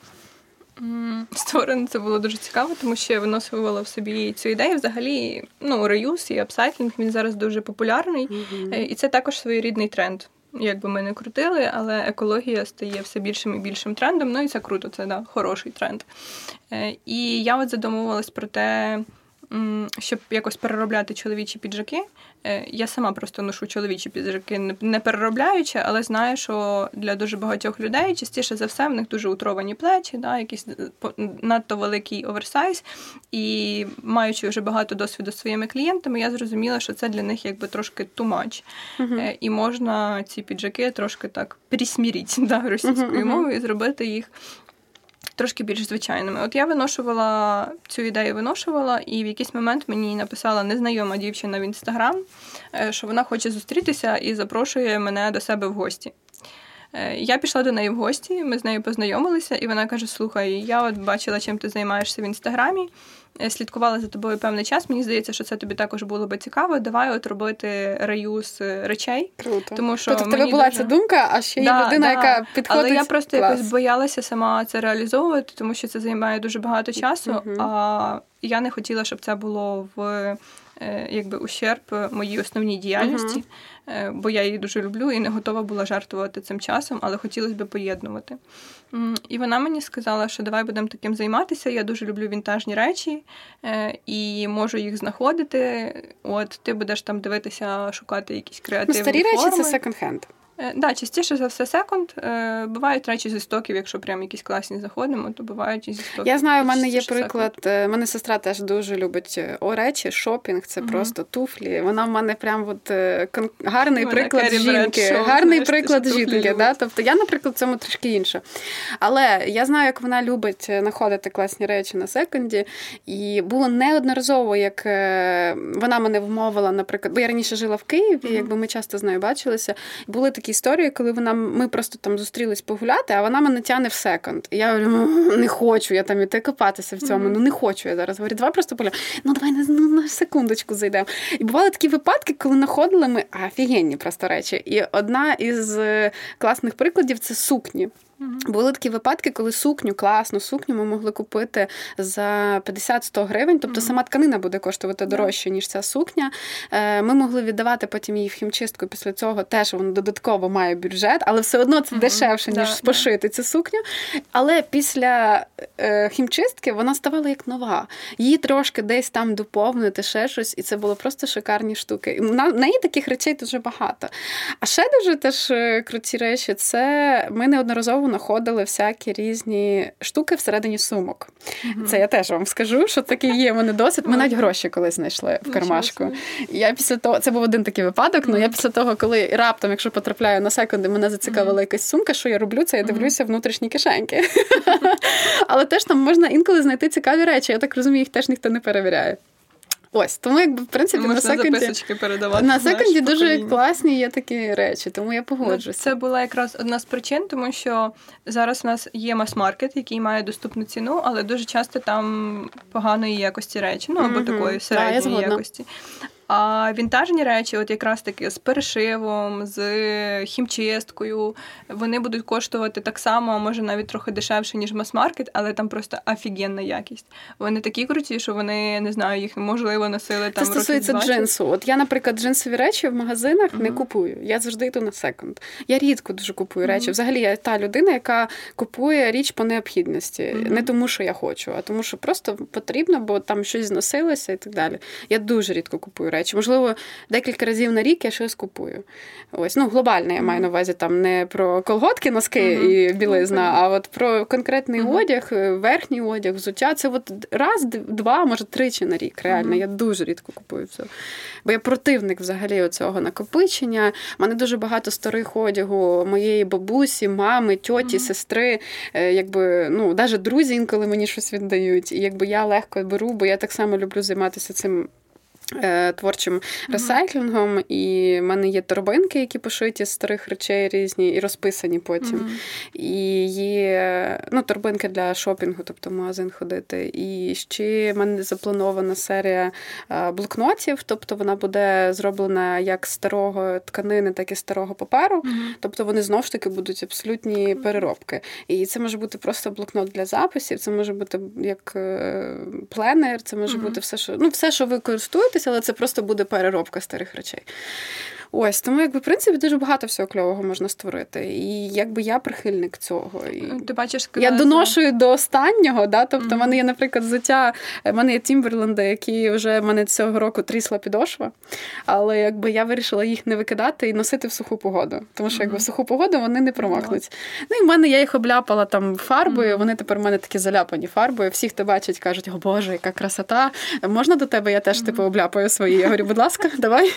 Створено 1.35 1.87
це 1.87 1.99
було 1.99 2.19
дуже 2.19 2.37
цікаво, 2.37 2.75
тому 2.81 2.95
що 2.95 3.13
я 3.13 3.19
виносувала 3.19 3.81
в 3.81 3.87
собі 3.87 4.33
цю 4.33 4.49
ідею. 4.49 4.75
Взагалі, 4.75 5.43
ну, 5.59 5.87
reuse 5.87 6.31
і 6.31 6.39
апсайклінг 6.39 6.91
він 6.99 7.11
зараз 7.11 7.35
дуже 7.35 7.61
популярний, 7.61 8.27
mm-hmm. 8.27 8.75
і 8.75 8.95
це 8.95 9.07
також 9.07 9.39
своєрідний 9.39 9.87
тренд. 9.87 10.23
Як 10.59 10.79
би 10.79 10.89
ми 10.89 11.01
не 11.01 11.13
крутили, 11.13 11.71
але 11.73 11.99
екологія 11.99 12.65
стає 12.65 13.01
все 13.01 13.19
більшим 13.19 13.55
і 13.55 13.59
більшим 13.59 13.95
трендом. 13.95 14.31
Ну 14.31 14.41
і 14.41 14.47
це 14.47 14.59
круто, 14.59 14.89
це 14.89 15.05
да, 15.05 15.23
хороший 15.27 15.71
тренд. 15.71 16.03
Е, 16.73 16.95
і 17.05 17.43
я 17.43 17.57
от 17.57 17.69
задумувалась 17.69 18.29
про 18.29 18.47
те, 18.47 18.99
щоб 19.99 20.19
якось 20.29 20.57
переробляти 20.57 21.13
чоловічі 21.13 21.59
піджаки. 21.59 22.03
Е, 22.43 22.65
я 22.67 22.87
сама 22.87 23.11
просто 23.11 23.41
ношу 23.41 23.67
чоловічі 23.67 24.09
піджаки, 24.09 24.75
не 24.81 24.99
переробляючи, 24.99 25.81
але 25.85 26.03
знаю, 26.03 26.37
що 26.37 26.89
для 26.93 27.15
дуже 27.15 27.37
багатьох 27.37 27.79
людей 27.79 28.15
частіше 28.15 28.55
за 28.55 28.65
все 28.65 28.87
в 28.87 28.93
них 28.93 29.07
дуже 29.07 29.29
утровані 29.29 29.75
плечі, 29.75 30.17
да, 30.17 30.39
якийсь 30.39 30.67
е, 30.67 31.11
надто 31.41 31.77
великий 31.77 32.25
оверсайз. 32.25 32.83
І 33.31 33.85
маючи 34.03 34.49
вже 34.49 34.61
багато 34.61 34.95
досвіду 34.95 35.31
з 35.31 35.37
своїми 35.37 35.67
клієнтами, 35.67 36.19
я 36.19 36.31
зрозуміла, 36.31 36.79
що 36.79 36.93
це 36.93 37.09
для 37.09 37.23
них 37.23 37.45
якби 37.45 37.67
трошки 37.67 38.07
much. 38.17 38.63
Uh-huh. 38.99 39.37
І 39.39 39.49
можна 39.49 40.23
ці 40.23 40.41
піджаки 40.41 40.91
трошки 40.91 41.27
так 41.27 41.57
присмірити 41.69 42.41
да, 42.41 42.59
російською 42.59 43.11
uh-huh. 43.11 43.25
мовою 43.25 43.55
і 43.55 43.59
зробити 43.59 44.05
їх 44.05 44.31
трошки 45.37 45.63
більш 45.63 45.87
звичайними. 45.87 46.41
От 46.43 46.55
я 46.55 46.65
виношувала 46.65 47.71
цю 47.87 48.01
ідею, 48.01 48.35
виношувала, 48.35 48.99
і 49.05 49.23
в 49.23 49.27
якийсь 49.27 49.53
момент 49.53 49.83
мені 49.87 50.15
написала 50.15 50.63
незнайома 50.63 51.17
дівчина 51.17 51.59
в 51.59 51.63
інстаграм, 51.63 52.15
е, 52.75 52.91
що 52.91 53.07
вона 53.07 53.23
хоче 53.23 53.51
зустрітися 53.51 54.17
і 54.17 54.35
запрошує 54.35 54.99
мене 54.99 55.31
до 55.31 55.41
себе 55.41 55.67
в 55.67 55.73
гості. 55.73 56.13
Е, 56.93 57.15
я 57.15 57.37
пішла 57.37 57.63
до 57.63 57.71
неї 57.71 57.89
в 57.89 57.95
гості, 57.95 58.43
ми 58.43 58.59
з 58.59 58.63
нею 58.63 58.81
познайомилися, 58.81 59.55
і 59.55 59.67
вона 59.67 59.85
каже: 59.85 60.07
Слухай, 60.07 60.51
я 60.51 60.83
от 60.83 60.97
бачила, 60.97 61.39
чим 61.39 61.57
ти 61.57 61.69
займаєшся 61.69 62.21
в 62.21 62.25
інстаграмі. 62.25 62.89
Е, 63.41 63.49
слідкувала 63.49 63.99
за 63.99 64.07
тобою 64.07 64.37
певний 64.37 64.63
час. 64.63 64.89
Мені 64.89 65.03
здається, 65.03 65.33
що 65.33 65.43
це 65.43 65.55
тобі 65.55 65.75
також 65.75 66.03
було 66.03 66.27
би 66.27 66.37
цікаво. 66.37 66.79
Давай 66.79 67.11
от 67.11 67.27
робити 67.27 67.97
реюз 68.01 68.57
речей. 68.61 69.31
Круто. 69.37 69.75
Тому 69.75 69.97
що 69.97 70.11
тобто 70.11 70.29
в 70.29 70.31
тебе 70.31 70.51
була 70.51 70.65
дуже... 70.65 70.77
ця 70.77 70.83
думка, 70.83 71.29
а 71.31 71.41
ще 71.41 71.59
є 71.59 71.65
да, 71.65 71.87
людина, 71.87 72.07
да. 72.07 72.11
яка 72.11 72.47
підходить. 72.55 72.85
Але 72.85 72.95
я 72.95 73.03
просто 73.03 73.37
Клас. 73.37 73.51
якось 73.51 73.71
боялася 73.71 74.21
сама 74.21 74.65
це 74.65 74.81
реалізовувати, 74.81 75.53
тому 75.55 75.73
що 75.73 75.87
це 75.87 75.99
займає 75.99 76.39
дуже 76.39 76.59
багато 76.59 76.91
часу. 76.91 77.31
uh 77.31 77.55
А 77.59 78.19
я 78.41 78.61
не 78.61 78.71
хотіла, 78.71 79.03
щоб 79.03 79.19
це 79.19 79.35
було 79.35 79.87
в 79.95 80.01
е, 80.01 80.37
якби 81.09 81.37
ущерб 81.37 81.81
моїй 82.11 82.39
основній 82.39 82.77
діяльності. 82.77 83.39
uh 83.39 83.43
Е, 83.89 84.11
бо 84.11 84.29
я 84.29 84.43
її 84.43 84.57
дуже 84.57 84.81
люблю 84.81 85.11
і 85.11 85.19
не 85.19 85.29
готова 85.29 85.63
була 85.63 85.85
жартувати 85.85 86.41
цим 86.41 86.59
часом, 86.59 86.99
але 87.01 87.17
хотілося 87.17 87.55
б 87.55 87.67
поєднувати. 87.67 88.37
І 89.29 89.37
вона 89.37 89.59
мені 89.59 89.81
сказала, 89.81 90.27
що 90.27 90.43
давай 90.43 90.63
будемо 90.63 90.87
таким 90.87 91.15
займатися. 91.15 91.69
Я 91.69 91.83
дуже 91.83 92.05
люблю 92.05 92.27
вінтажні 92.27 92.75
речі 92.75 93.23
е, 93.65 93.97
і 94.05 94.47
можу 94.47 94.77
їх 94.77 94.97
знаходити. 94.97 95.93
От 96.23 96.59
ти 96.63 96.73
будеш 96.73 97.01
там 97.01 97.19
дивитися, 97.19 97.91
шукати 97.91 98.35
якісь 98.35 98.59
креативні 98.59 98.99
Ну, 98.99 99.03
Старі 99.03 99.23
форми. 99.23 99.49
речі 99.49 99.63
це 99.63 99.77
секонд-хенд. 99.77 100.23
Е, 100.59 100.73
да, 100.75 100.93
частіше 100.93 101.37
за 101.37 101.47
все 101.47 101.65
секунд. 101.65 102.09
Е, 102.17 102.65
бувають 102.65 103.07
речі 103.07 103.29
зі 103.29 103.39
стоків, 103.39 103.75
якщо 103.75 103.99
прям 103.99 104.21
якісь 104.21 104.41
класні 104.41 104.79
заходимо, 104.79 105.31
то 105.31 105.43
бувають 105.43 105.87
і 105.87 105.93
зі 105.93 106.01
стоків. 106.01 106.27
Я 106.27 106.37
знаю, 106.37 106.63
в 106.63 106.65
мене 106.67 106.87
є 106.87 107.01
приклад. 107.01 107.53
Е, 107.65 107.87
мене 107.87 108.07
сестра 108.07 108.37
теж 108.37 108.59
дуже 108.59 108.95
любить 108.95 109.39
о 109.59 109.75
речі, 109.75 110.11
шопінг, 110.11 110.61
це 110.65 110.81
угу. 110.81 110.89
просто 110.89 111.23
туфлі. 111.23 111.81
Вона 111.81 112.05
в 112.05 112.09
мене 112.09 112.33
прям 112.33 112.69
от 112.69 112.91
гарний 113.65 114.05
Вона 114.05 114.15
приклад 114.15 114.53
жінки. 114.53 115.01
Шоу, 115.01 115.23
гарний 115.23 115.65
знаєш, 115.65 115.67
приклад 115.67 116.07
жінки. 116.07 116.55
Да? 116.57 116.73
Тобто 116.73 117.01
я, 117.01 117.15
наприклад, 117.15 117.55
в 117.55 117.57
цьому 117.57 117.77
трішки 117.77 118.09
інше. 118.09 118.41
Але 118.99 119.43
я 119.47 119.65
знаю, 119.65 119.85
як 119.85 120.01
вона 120.01 120.23
любить 120.23 120.65
знаходити 120.79 121.29
класні 121.29 121.65
речі 121.65 121.97
на 121.97 122.07
секунді. 122.07 122.65
І 123.05 123.41
було 123.41 123.67
неодноразово, 123.67 124.55
як 124.55 124.85
вона 125.55 125.99
мене 125.99 126.19
вмовила, 126.19 126.71
наприклад, 126.71 127.13
бо 127.13 127.19
я 127.19 127.27
раніше 127.27 127.55
жила 127.55 127.75
в 127.75 127.83
Києві, 127.83 128.19
угу. 128.23 128.33
якби 128.33 128.55
ми 128.55 128.67
часто 128.67 128.97
з 128.97 129.03
нею 129.03 129.19
бачилися. 129.19 129.75
Були 130.07 130.31
такі 130.31 130.46
історії, 130.49 130.89
коли 130.89 131.11
вона 131.11 131.33
ми 131.33 131.67
просто 131.67 131.97
там 132.01 132.17
зустрілись 132.17 132.61
погуляти, 132.61 133.13
а 133.13 133.21
вона 133.21 133.41
мене 133.41 133.61
тяне 133.61 133.87
в 133.87 133.93
секонд. 133.93 134.47
Я 134.51 134.67
говорю, 134.67 134.89
«Ну, 134.89 135.37
не 135.37 135.47
хочу 135.47 135.93
я 135.93 136.03
там 136.03 136.21
іти 136.21 136.39
копатися 136.39 136.95
в 136.95 136.99
цьому. 136.99 137.25
Mm-hmm. 137.25 137.33
Ну 137.33 137.39
не 137.39 137.51
хочу 137.51 137.89
я 137.89 137.95
зараз. 137.95 138.19
Говорю, 138.19 138.35
давай 138.35 138.53
просто 138.53 138.75
поля. 138.75 138.91
Ну 139.23 139.33
давай 139.33 139.51
ну, 139.69 139.89
на 139.89 140.07
секундочку 140.07 140.75
зайдемо. 140.75 141.05
І 141.39 141.43
бували 141.43 141.69
такі 141.69 141.87
випадки, 141.87 142.33
коли 142.33 142.55
знаходили 142.55 143.07
ми 143.07 143.25
офігенні 143.47 143.97
просто 143.97 144.27
речі. 144.27 144.55
І 144.65 144.83
одна 144.91 145.33
із 145.33 145.77
е, 145.77 146.11
класних 146.37 146.73
прикладів 146.73 147.19
це 147.19 147.35
сукні. 147.35 147.89
Були 148.47 148.71
такі 148.71 148.89
випадки, 148.89 149.31
коли 149.31 149.51
сукню, 149.51 149.93
класну 149.93 150.39
сукню 150.39 150.75
ми 150.75 150.85
могли 150.85 151.11
купити 151.11 151.67
за 151.97 152.59
50-100 152.59 153.25
гривень, 153.25 153.59
тобто 153.59 153.81
mm-hmm. 153.81 153.83
сама 153.83 154.03
тканина 154.03 154.37
буде 154.37 154.59
коштувати 154.59 155.05
дорожче, 155.05 155.49
ніж 155.49 155.67
ця 155.67 155.81
сукня. 155.81 156.31
Е, 156.71 157.01
ми 157.01 157.13
могли 157.13 157.41
віддавати 157.41 157.87
потім 157.87 158.17
її 158.17 158.29
в 158.29 158.33
хімчистку. 158.33 158.87
Після 158.87 159.13
цього 159.13 159.43
теж 159.43 159.73
воно 159.73 159.91
додатково 159.91 160.49
має 160.49 160.75
бюджет, 160.75 161.23
але 161.25 161.41
все 161.41 161.57
одно 161.57 161.81
це 161.81 161.95
mm-hmm. 161.95 161.99
дешевше, 161.99 162.51
ніж 162.51 162.59
yeah, 162.59 162.85
пошити 162.85 163.27
yeah. 163.27 163.31
цю 163.31 163.43
сукню. 163.43 163.79
Але 164.31 164.61
після 164.61 165.45
е, 165.77 166.09
хімчистки 166.09 166.71
вона 166.71 166.95
ставала 166.95 167.29
як 167.29 167.47
нова. 167.47 167.87
Її 168.17 168.37
трошки 168.37 168.81
десь 168.81 169.09
там 169.09 169.35
доповнити, 169.35 170.03
ще 170.03 170.27
щось, 170.27 170.53
і 170.57 170.61
це 170.61 170.77
було 170.77 170.95
просто 170.95 171.27
шикарні 171.27 171.75
штуки. 171.75 172.19
На 172.21 172.51
неї 172.51 172.79
таких 172.81 173.07
речей 173.07 173.33
дуже 173.33 173.59
багато. 173.59 174.07
А 174.59 174.65
ще 174.65 174.83
дуже 174.99 175.15
теж 175.15 175.51
е, 175.51 175.81
круті 175.81 176.17
речі 176.17 176.53
це 176.53 177.27
ми 177.31 177.47
неодноразово 177.47 178.06
знаходили 178.07 178.61
всякі 178.61 179.13
різні 179.13 179.91
штуки 179.99 180.35
всередині 180.35 180.77
сумок. 180.77 181.27
Mm-hmm. 181.27 181.85
Це 181.85 181.99
я 181.99 182.07
теж 182.07 182.29
вам 182.29 182.45
скажу, 182.45 182.87
що 182.87 183.01
таке 183.01 183.27
є. 183.27 183.53
Мене 183.53 183.73
досить. 183.73 184.07
Ми 184.07 184.17
навіть 184.17 184.33
гроші 184.33 184.69
колись 184.69 184.95
знайшли 184.95 185.39
в 185.41 185.51
кармашку. 185.51 186.11
Я 186.49 186.73
після 186.73 186.97
того, 186.97 187.19
це 187.19 187.31
був 187.31 187.41
один 187.41 187.63
такий 187.63 187.83
випадок. 187.83 188.23
але 188.27 188.41
я 188.41 188.49
після 188.49 188.69
того, 188.69 188.95
коли 188.95 189.27
раптом, 189.27 189.71
якщо 189.71 189.91
потрапляю 189.91 190.41
на 190.41 190.49
секунди, 190.49 190.89
мене 190.89 191.09
зацікавила 191.09 191.61
якась 191.61 191.83
сумка, 191.83 192.13
що 192.13 192.29
я 192.29 192.37
роблю, 192.37 192.63
це 192.63 192.77
я 192.77 192.83
дивлюся 192.83 193.23
внутрішні 193.23 193.69
кишеньки. 193.69 194.21
Але 195.47 195.65
теж 195.65 195.83
там 195.83 195.99
можна 195.99 196.27
інколи 196.27 196.61
знайти 196.61 196.89
цікаві 196.89 197.23
речі. 197.23 197.51
Я 197.51 197.57
так 197.57 197.75
розумію, 197.75 197.99
їх 197.99 198.09
теж 198.09 198.29
ніхто 198.29 198.49
не 198.49 198.59
перевіряє. 198.59 199.17
Ось, 199.91 200.17
тому 200.17 200.39
якби 200.39 200.63
в 200.63 200.65
принципі 200.65 201.07
Можна 201.07 201.15
на 201.15 201.21
секунді 201.21 201.93
передавати 201.99 202.45
на 202.45 202.59
секунді 202.59 203.01
дуже 203.01 203.25
покоління. 203.25 203.49
класні 203.49 203.99
є 203.99 204.09
такі 204.09 204.53
речі, 204.53 204.89
тому 204.89 205.13
я 205.13 205.23
погоджуюся. 205.23 205.81
Це 205.81 205.95
була 205.95 206.21
якраз 206.21 206.57
одна 206.59 206.79
з 206.79 206.85
причин, 206.85 207.27
тому 207.29 207.51
що 207.51 207.91
зараз 208.25 208.61
у 208.63 208.67
нас 208.67 208.87
є 208.93 209.15
мас-маркет, 209.15 209.71
який 209.75 209.99
має 209.99 210.23
доступну 210.23 210.63
ціну, 210.63 211.01
але 211.03 211.23
дуже 211.23 211.45
часто 211.45 211.79
там 211.79 212.49
поганої 212.71 213.15
якості 213.15 213.59
речі, 213.59 213.91
ну 213.91 213.99
або 213.99 214.19
mm-hmm. 214.19 214.25
такої 214.25 214.59
середньої 214.59 215.15
да, 215.15 215.21
якості. 215.21 215.65
А 216.27 216.71
вінтажні 216.73 217.23
речі, 217.23 217.57
от 217.57 217.69
якраз 217.69 218.01
таки 218.01 218.29
з 218.29 218.37
перешивом, 218.37 219.45
з 219.45 220.25
хімчисткою, 220.25 221.35
вони 221.69 221.99
будуть 221.99 222.21
коштувати 222.21 222.81
так 222.81 222.99
само, 222.99 223.31
а 223.31 223.37
може 223.37 223.61
навіть 223.61 223.87
трохи 223.87 224.11
дешевше, 224.11 224.57
ніж 224.57 224.73
мас-маркет, 224.73 225.29
але 225.33 225.53
там 225.53 225.69
просто 225.69 225.97
офігенна 226.05 226.61
якість. 226.61 227.05
Вони 227.39 227.59
такі 227.59 227.85
круті, 227.85 228.19
що 228.19 228.33
вони 228.33 228.81
не 228.81 228.91
знаю, 228.91 229.21
їх 229.21 229.37
можливо 229.37 229.89
носили 229.89 230.29
там. 230.31 230.45
Це 230.45 230.51
стосується 230.51 230.93
джинсу. 230.93 231.47
От 231.47 231.67
я, 231.67 231.77
наприклад, 231.77 232.19
джинсові 232.19 232.55
речі 232.55 232.87
в 232.87 232.93
магазинах 232.93 233.53
uh-huh. 233.53 233.61
не 233.61 233.71
купую. 233.71 234.17
Я 234.23 234.39
завжди 234.39 234.65
йду 234.65 234.81
на 234.81 234.91
секунд. 234.91 235.39
Я 235.67 235.77
рідко 235.77 236.13
дуже 236.13 236.33
купую 236.33 236.67
речі. 236.67 236.87
Uh-huh. 236.87 236.91
Взагалі, 236.91 237.19
я 237.19 237.35
та 237.35 237.59
людина, 237.59 237.91
яка 237.91 238.27
купує 238.55 239.11
річ 239.11 239.31
по 239.31 239.43
необхідності, 239.43 240.23
uh-huh. 240.23 240.49
не 240.49 240.63
тому, 240.63 240.87
що 240.87 241.03
я 241.03 241.13
хочу, 241.13 241.53
а 241.57 241.61
тому, 241.61 241.83
що 241.83 241.97
просто 241.97 242.35
потрібно, 242.35 242.99
бо 242.99 243.19
там 243.19 243.43
щось 243.43 243.65
зносилося 243.65 244.33
і 244.33 244.37
так 244.37 244.53
далі. 244.53 244.79
Я 245.09 245.19
дуже 245.19 245.53
рідко 245.53 245.79
купую 245.79 246.11
речі. 246.11 246.16
Можливо, 246.33 246.75
декілька 247.09 247.45
разів 247.45 247.71
на 247.71 247.83
рік 247.83 248.05
я 248.05 248.11
щось 248.11 248.35
купую. 248.35 248.83
Ось, 249.31 249.55
ну, 249.55 249.67
глобально 249.67 250.13
я 250.13 250.21
маю 250.21 250.41
на 250.41 250.47
увазі 250.47 250.73
там 250.73 251.01
не 251.01 251.25
про 251.29 251.61
колготки, 251.61 252.11
носки 252.11 252.39
uh-huh. 252.39 252.89
і 252.89 252.93
білизна, 252.93 253.41
uh-huh. 253.41 253.63
а 253.63 253.69
от 253.69 253.87
про 253.87 254.25
конкретний 254.25 254.81
uh-huh. 254.81 254.95
одяг, 254.95 255.27
верхній 255.59 256.01
одяг, 256.01 256.35
взуття. 256.35 256.73
Це 256.73 256.89
от 256.89 257.11
раз, 257.31 257.65
два, 257.87 258.25
може, 258.25 258.45
тричі 258.45 258.85
на 258.85 258.97
рік. 258.97 259.21
Реально, 259.23 259.55
я 259.55 259.67
дуже 259.67 260.03
рідко 260.03 260.31
купую 260.35 260.67
це. 260.67 260.83
Бо 261.45 261.51
я 261.51 261.59
противник 261.59 262.19
взагалі 262.19 262.61
оцього 262.61 263.01
накопичення. 263.01 263.91
У 264.19 264.21
мене 264.21 264.35
дуже 264.35 264.57
багато 264.57 264.91
старих 264.91 265.35
одягу 265.35 266.05
моєї 266.09 266.45
бабусі, 266.45 267.07
мами, 267.07 267.55
тьоті, 267.55 267.99
сестри. 267.99 268.59
Е, 268.93 269.13
якби, 269.13 269.69
ну, 269.69 269.93
навіть 269.93 270.21
друзі 270.21 270.55
інколи 270.55 270.87
мені 270.87 271.07
щось 271.07 271.33
віддають. 271.33 271.91
І 271.91 271.99
якби 271.99 272.25
я 272.25 272.45
легко 272.45 272.83
беру, 272.83 273.13
бо 273.13 273.25
я 273.25 273.37
так 273.37 273.51
само 273.51 273.77
люблю 273.77 274.01
займатися 274.01 274.53
цим 274.53 274.77
Е, 274.77 275.06
творчим 275.95 276.41
ресайклінгом, 276.69 277.63
і 277.69 278.17
в 278.19 278.23
мене 278.23 278.47
є 278.47 278.61
торбинки, 278.61 279.19
які 279.19 279.39
пошиті 279.39 279.85
з 279.85 279.89
старих 279.89 280.27
речей 280.27 280.69
різні, 280.69 281.09
і 281.09 281.19
розписані 281.19 281.79
потім. 281.79 282.19
Mm-hmm. 282.19 282.73
І 282.73 283.25
є 283.27 284.19
ну, 284.31 284.41
торбинки 284.41 284.87
для 284.87 285.13
шопінгу, 285.13 285.63
тобто 285.63 285.89
в 285.89 285.93
магазин 285.93 286.31
ходити. 286.31 286.91
І 286.93 287.35
ще 287.35 287.93
в 287.93 287.97
мене 287.97 288.23
запланована 288.23 288.95
серія 288.95 289.51
е, 289.91 290.11
блокнотів, 290.11 290.83
тобто 290.83 291.15
вона 291.15 291.35
буде 291.35 291.93
зроблена 291.93 292.59
як 292.59 292.85
з 292.85 292.89
старого 292.89 293.59
тканини, 293.65 294.11
так 294.11 294.31
і 294.31 294.35
з 294.35 294.39
старого 294.39 294.75
паперу. 294.75 295.17
Mm-hmm. 295.17 295.55
Тобто 295.59 295.85
вони 295.85 296.01
знову 296.01 296.23
ж 296.23 296.31
таки 296.31 296.49
будуть 296.49 296.83
абсолютні 296.83 297.55
переробки. 297.55 298.21
І 298.47 298.65
це 298.65 298.79
може 298.79 298.97
бути 298.97 299.17
просто 299.17 299.51
блокнот 299.51 299.89
для 299.89 300.05
записів, 300.05 300.59
це 300.59 300.71
може 300.71 300.93
бути 300.93 301.19
як 301.37 301.73
е, 301.75 302.37
пленер, 302.69 303.21
це 303.21 303.35
може 303.35 303.57
бути 303.57 303.79
все, 303.79 303.97
що 303.97 304.17
ну, 304.19 304.29
все, 304.29 304.51
що 304.51 304.65
ви 304.65 304.79
користуєте 304.79 305.36
але 305.45 305.61
це 305.61 305.73
просто 305.73 306.01
буде 306.01 306.23
переробка 306.23 306.81
старих 306.81 307.15
речей. 307.15 307.41
Ось 308.31 308.61
тому, 308.61 308.81
якби 308.81 308.99
в 308.99 309.01
принципі 309.01 309.37
дуже 309.37 309.57
багато 309.57 309.87
всього 309.87 310.07
кльового 310.07 310.43
можна 310.43 310.69
створити. 310.69 311.25
І 311.25 311.67
якби 311.67 312.01
я 312.01 312.19
прихильник 312.19 312.77
цього. 312.77 313.21
І 313.33 313.43
ну, 313.51 313.61
Ти 313.61 313.73
бачиш, 313.73 314.09
Я 314.15 314.31
доношую 314.31 314.91
до 314.91 315.09
останнього. 315.09 315.87
Да? 315.87 316.05
Тобто, 316.05 316.27
в 316.27 316.31
mm-hmm. 316.31 316.37
мене 316.37 316.55
є, 316.55 316.63
наприклад, 316.63 317.05
взуття, 317.05 317.53
в 317.85 317.93
мене 317.93 318.13
є 318.13 318.19
Тімберленди, 318.19 318.83
які 318.83 319.29
вже 319.29 319.59
в 319.59 319.65
мене 319.65 319.85
цього 319.85 320.19
року 320.19 320.41
трісла 320.41 320.77
підошва. 320.77 321.31
Але 321.85 322.19
якби 322.19 322.51
я 322.51 322.63
вирішила 322.63 323.03
їх 323.05 323.27
не 323.27 323.35
викидати 323.35 323.89
і 323.89 323.93
носити 323.93 324.27
в 324.27 324.31
суху 324.31 324.57
погоду. 324.57 324.99
Тому 325.13 325.29
що 325.29 325.43
якби 325.43 325.57
в 325.57 325.61
суху 325.61 325.85
погоду 325.85 326.19
вони 326.19 326.41
не 326.41 326.51
промахнуть. 326.51 327.11
Ну 327.49 327.57
і 327.57 327.63
в 327.63 327.67
мене 327.67 327.87
я 327.87 327.99
їх 327.99 328.15
обляпала 328.15 328.65
там 328.65 328.95
фарбою. 328.95 329.57
Вони 329.57 329.75
тепер 329.75 329.99
в 329.99 330.01
мене 330.01 330.17
такі 330.17 330.37
заляпані 330.39 330.87
фарбою. 330.87 331.29
Всі, 331.29 331.49
хто 331.49 331.65
бачить, 331.65 331.99
кажуть, 331.99 332.29
о 332.35 332.37
Боже, 332.37 332.71
яка 332.71 332.91
красота! 332.91 333.51
Можна 333.87 334.15
до 334.15 334.25
тебе? 334.25 334.51
Я 334.51 334.59
теж 334.59 334.81
типу 334.81 335.03
обляпаю 335.03 335.49
свої. 335.49 335.77
Я 335.77 335.85
говорю, 335.85 336.05
будь 336.05 336.17
ласка, 336.17 336.49
давай 336.57 336.91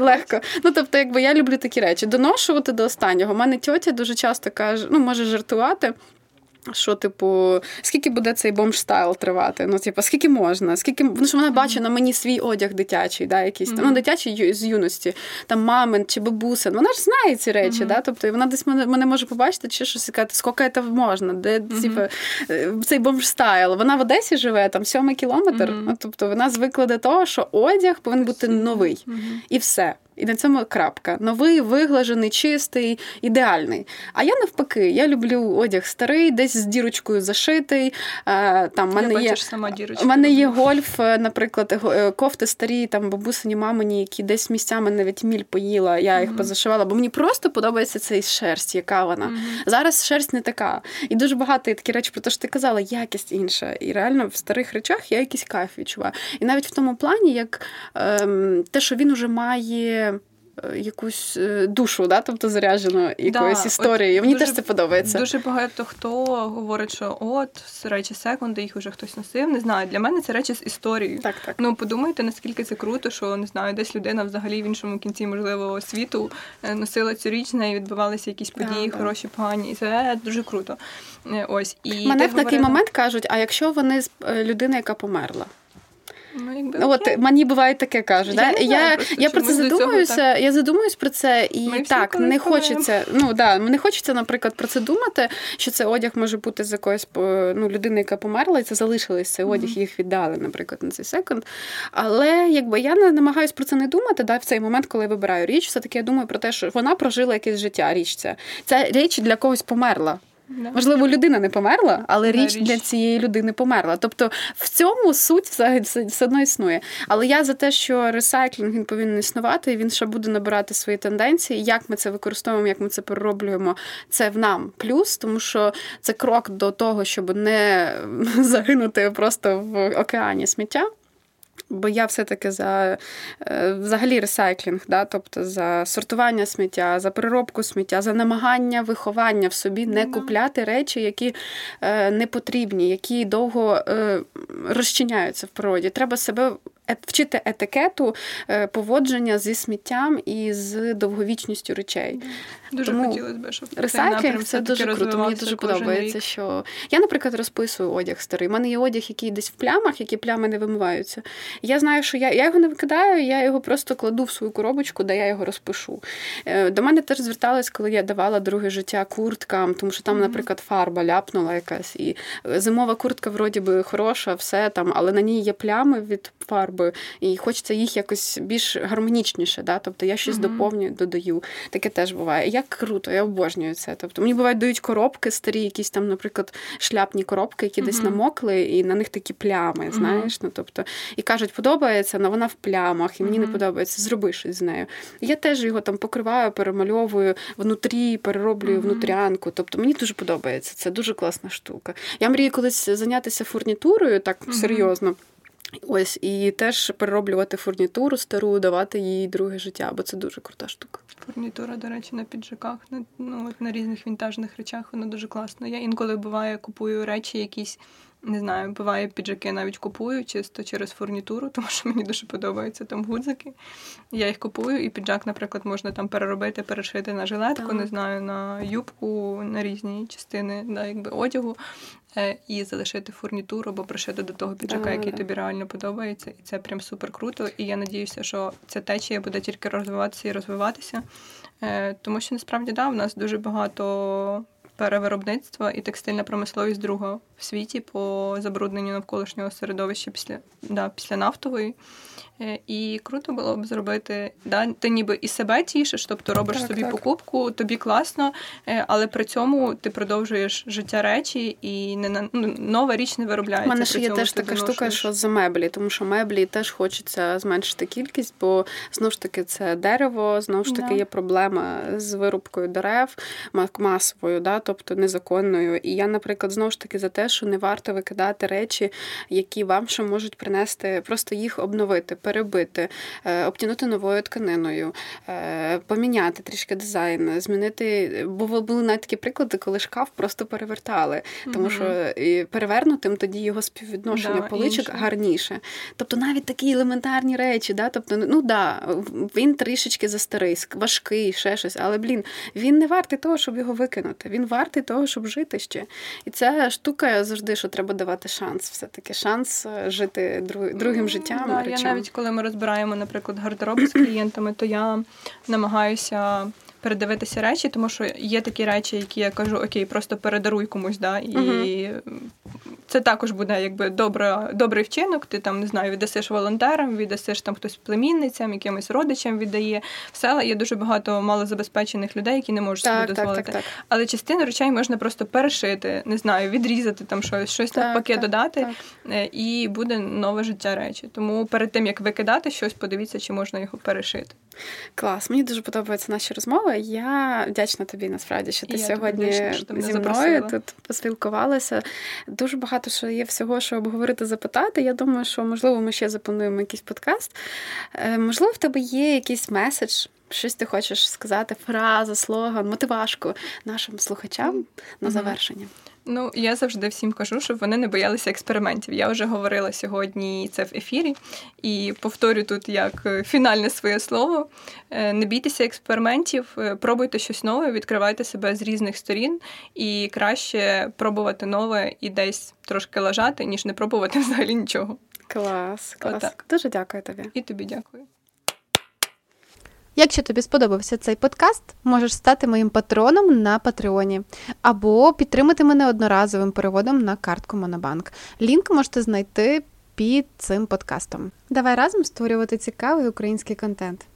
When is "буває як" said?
182.12-182.68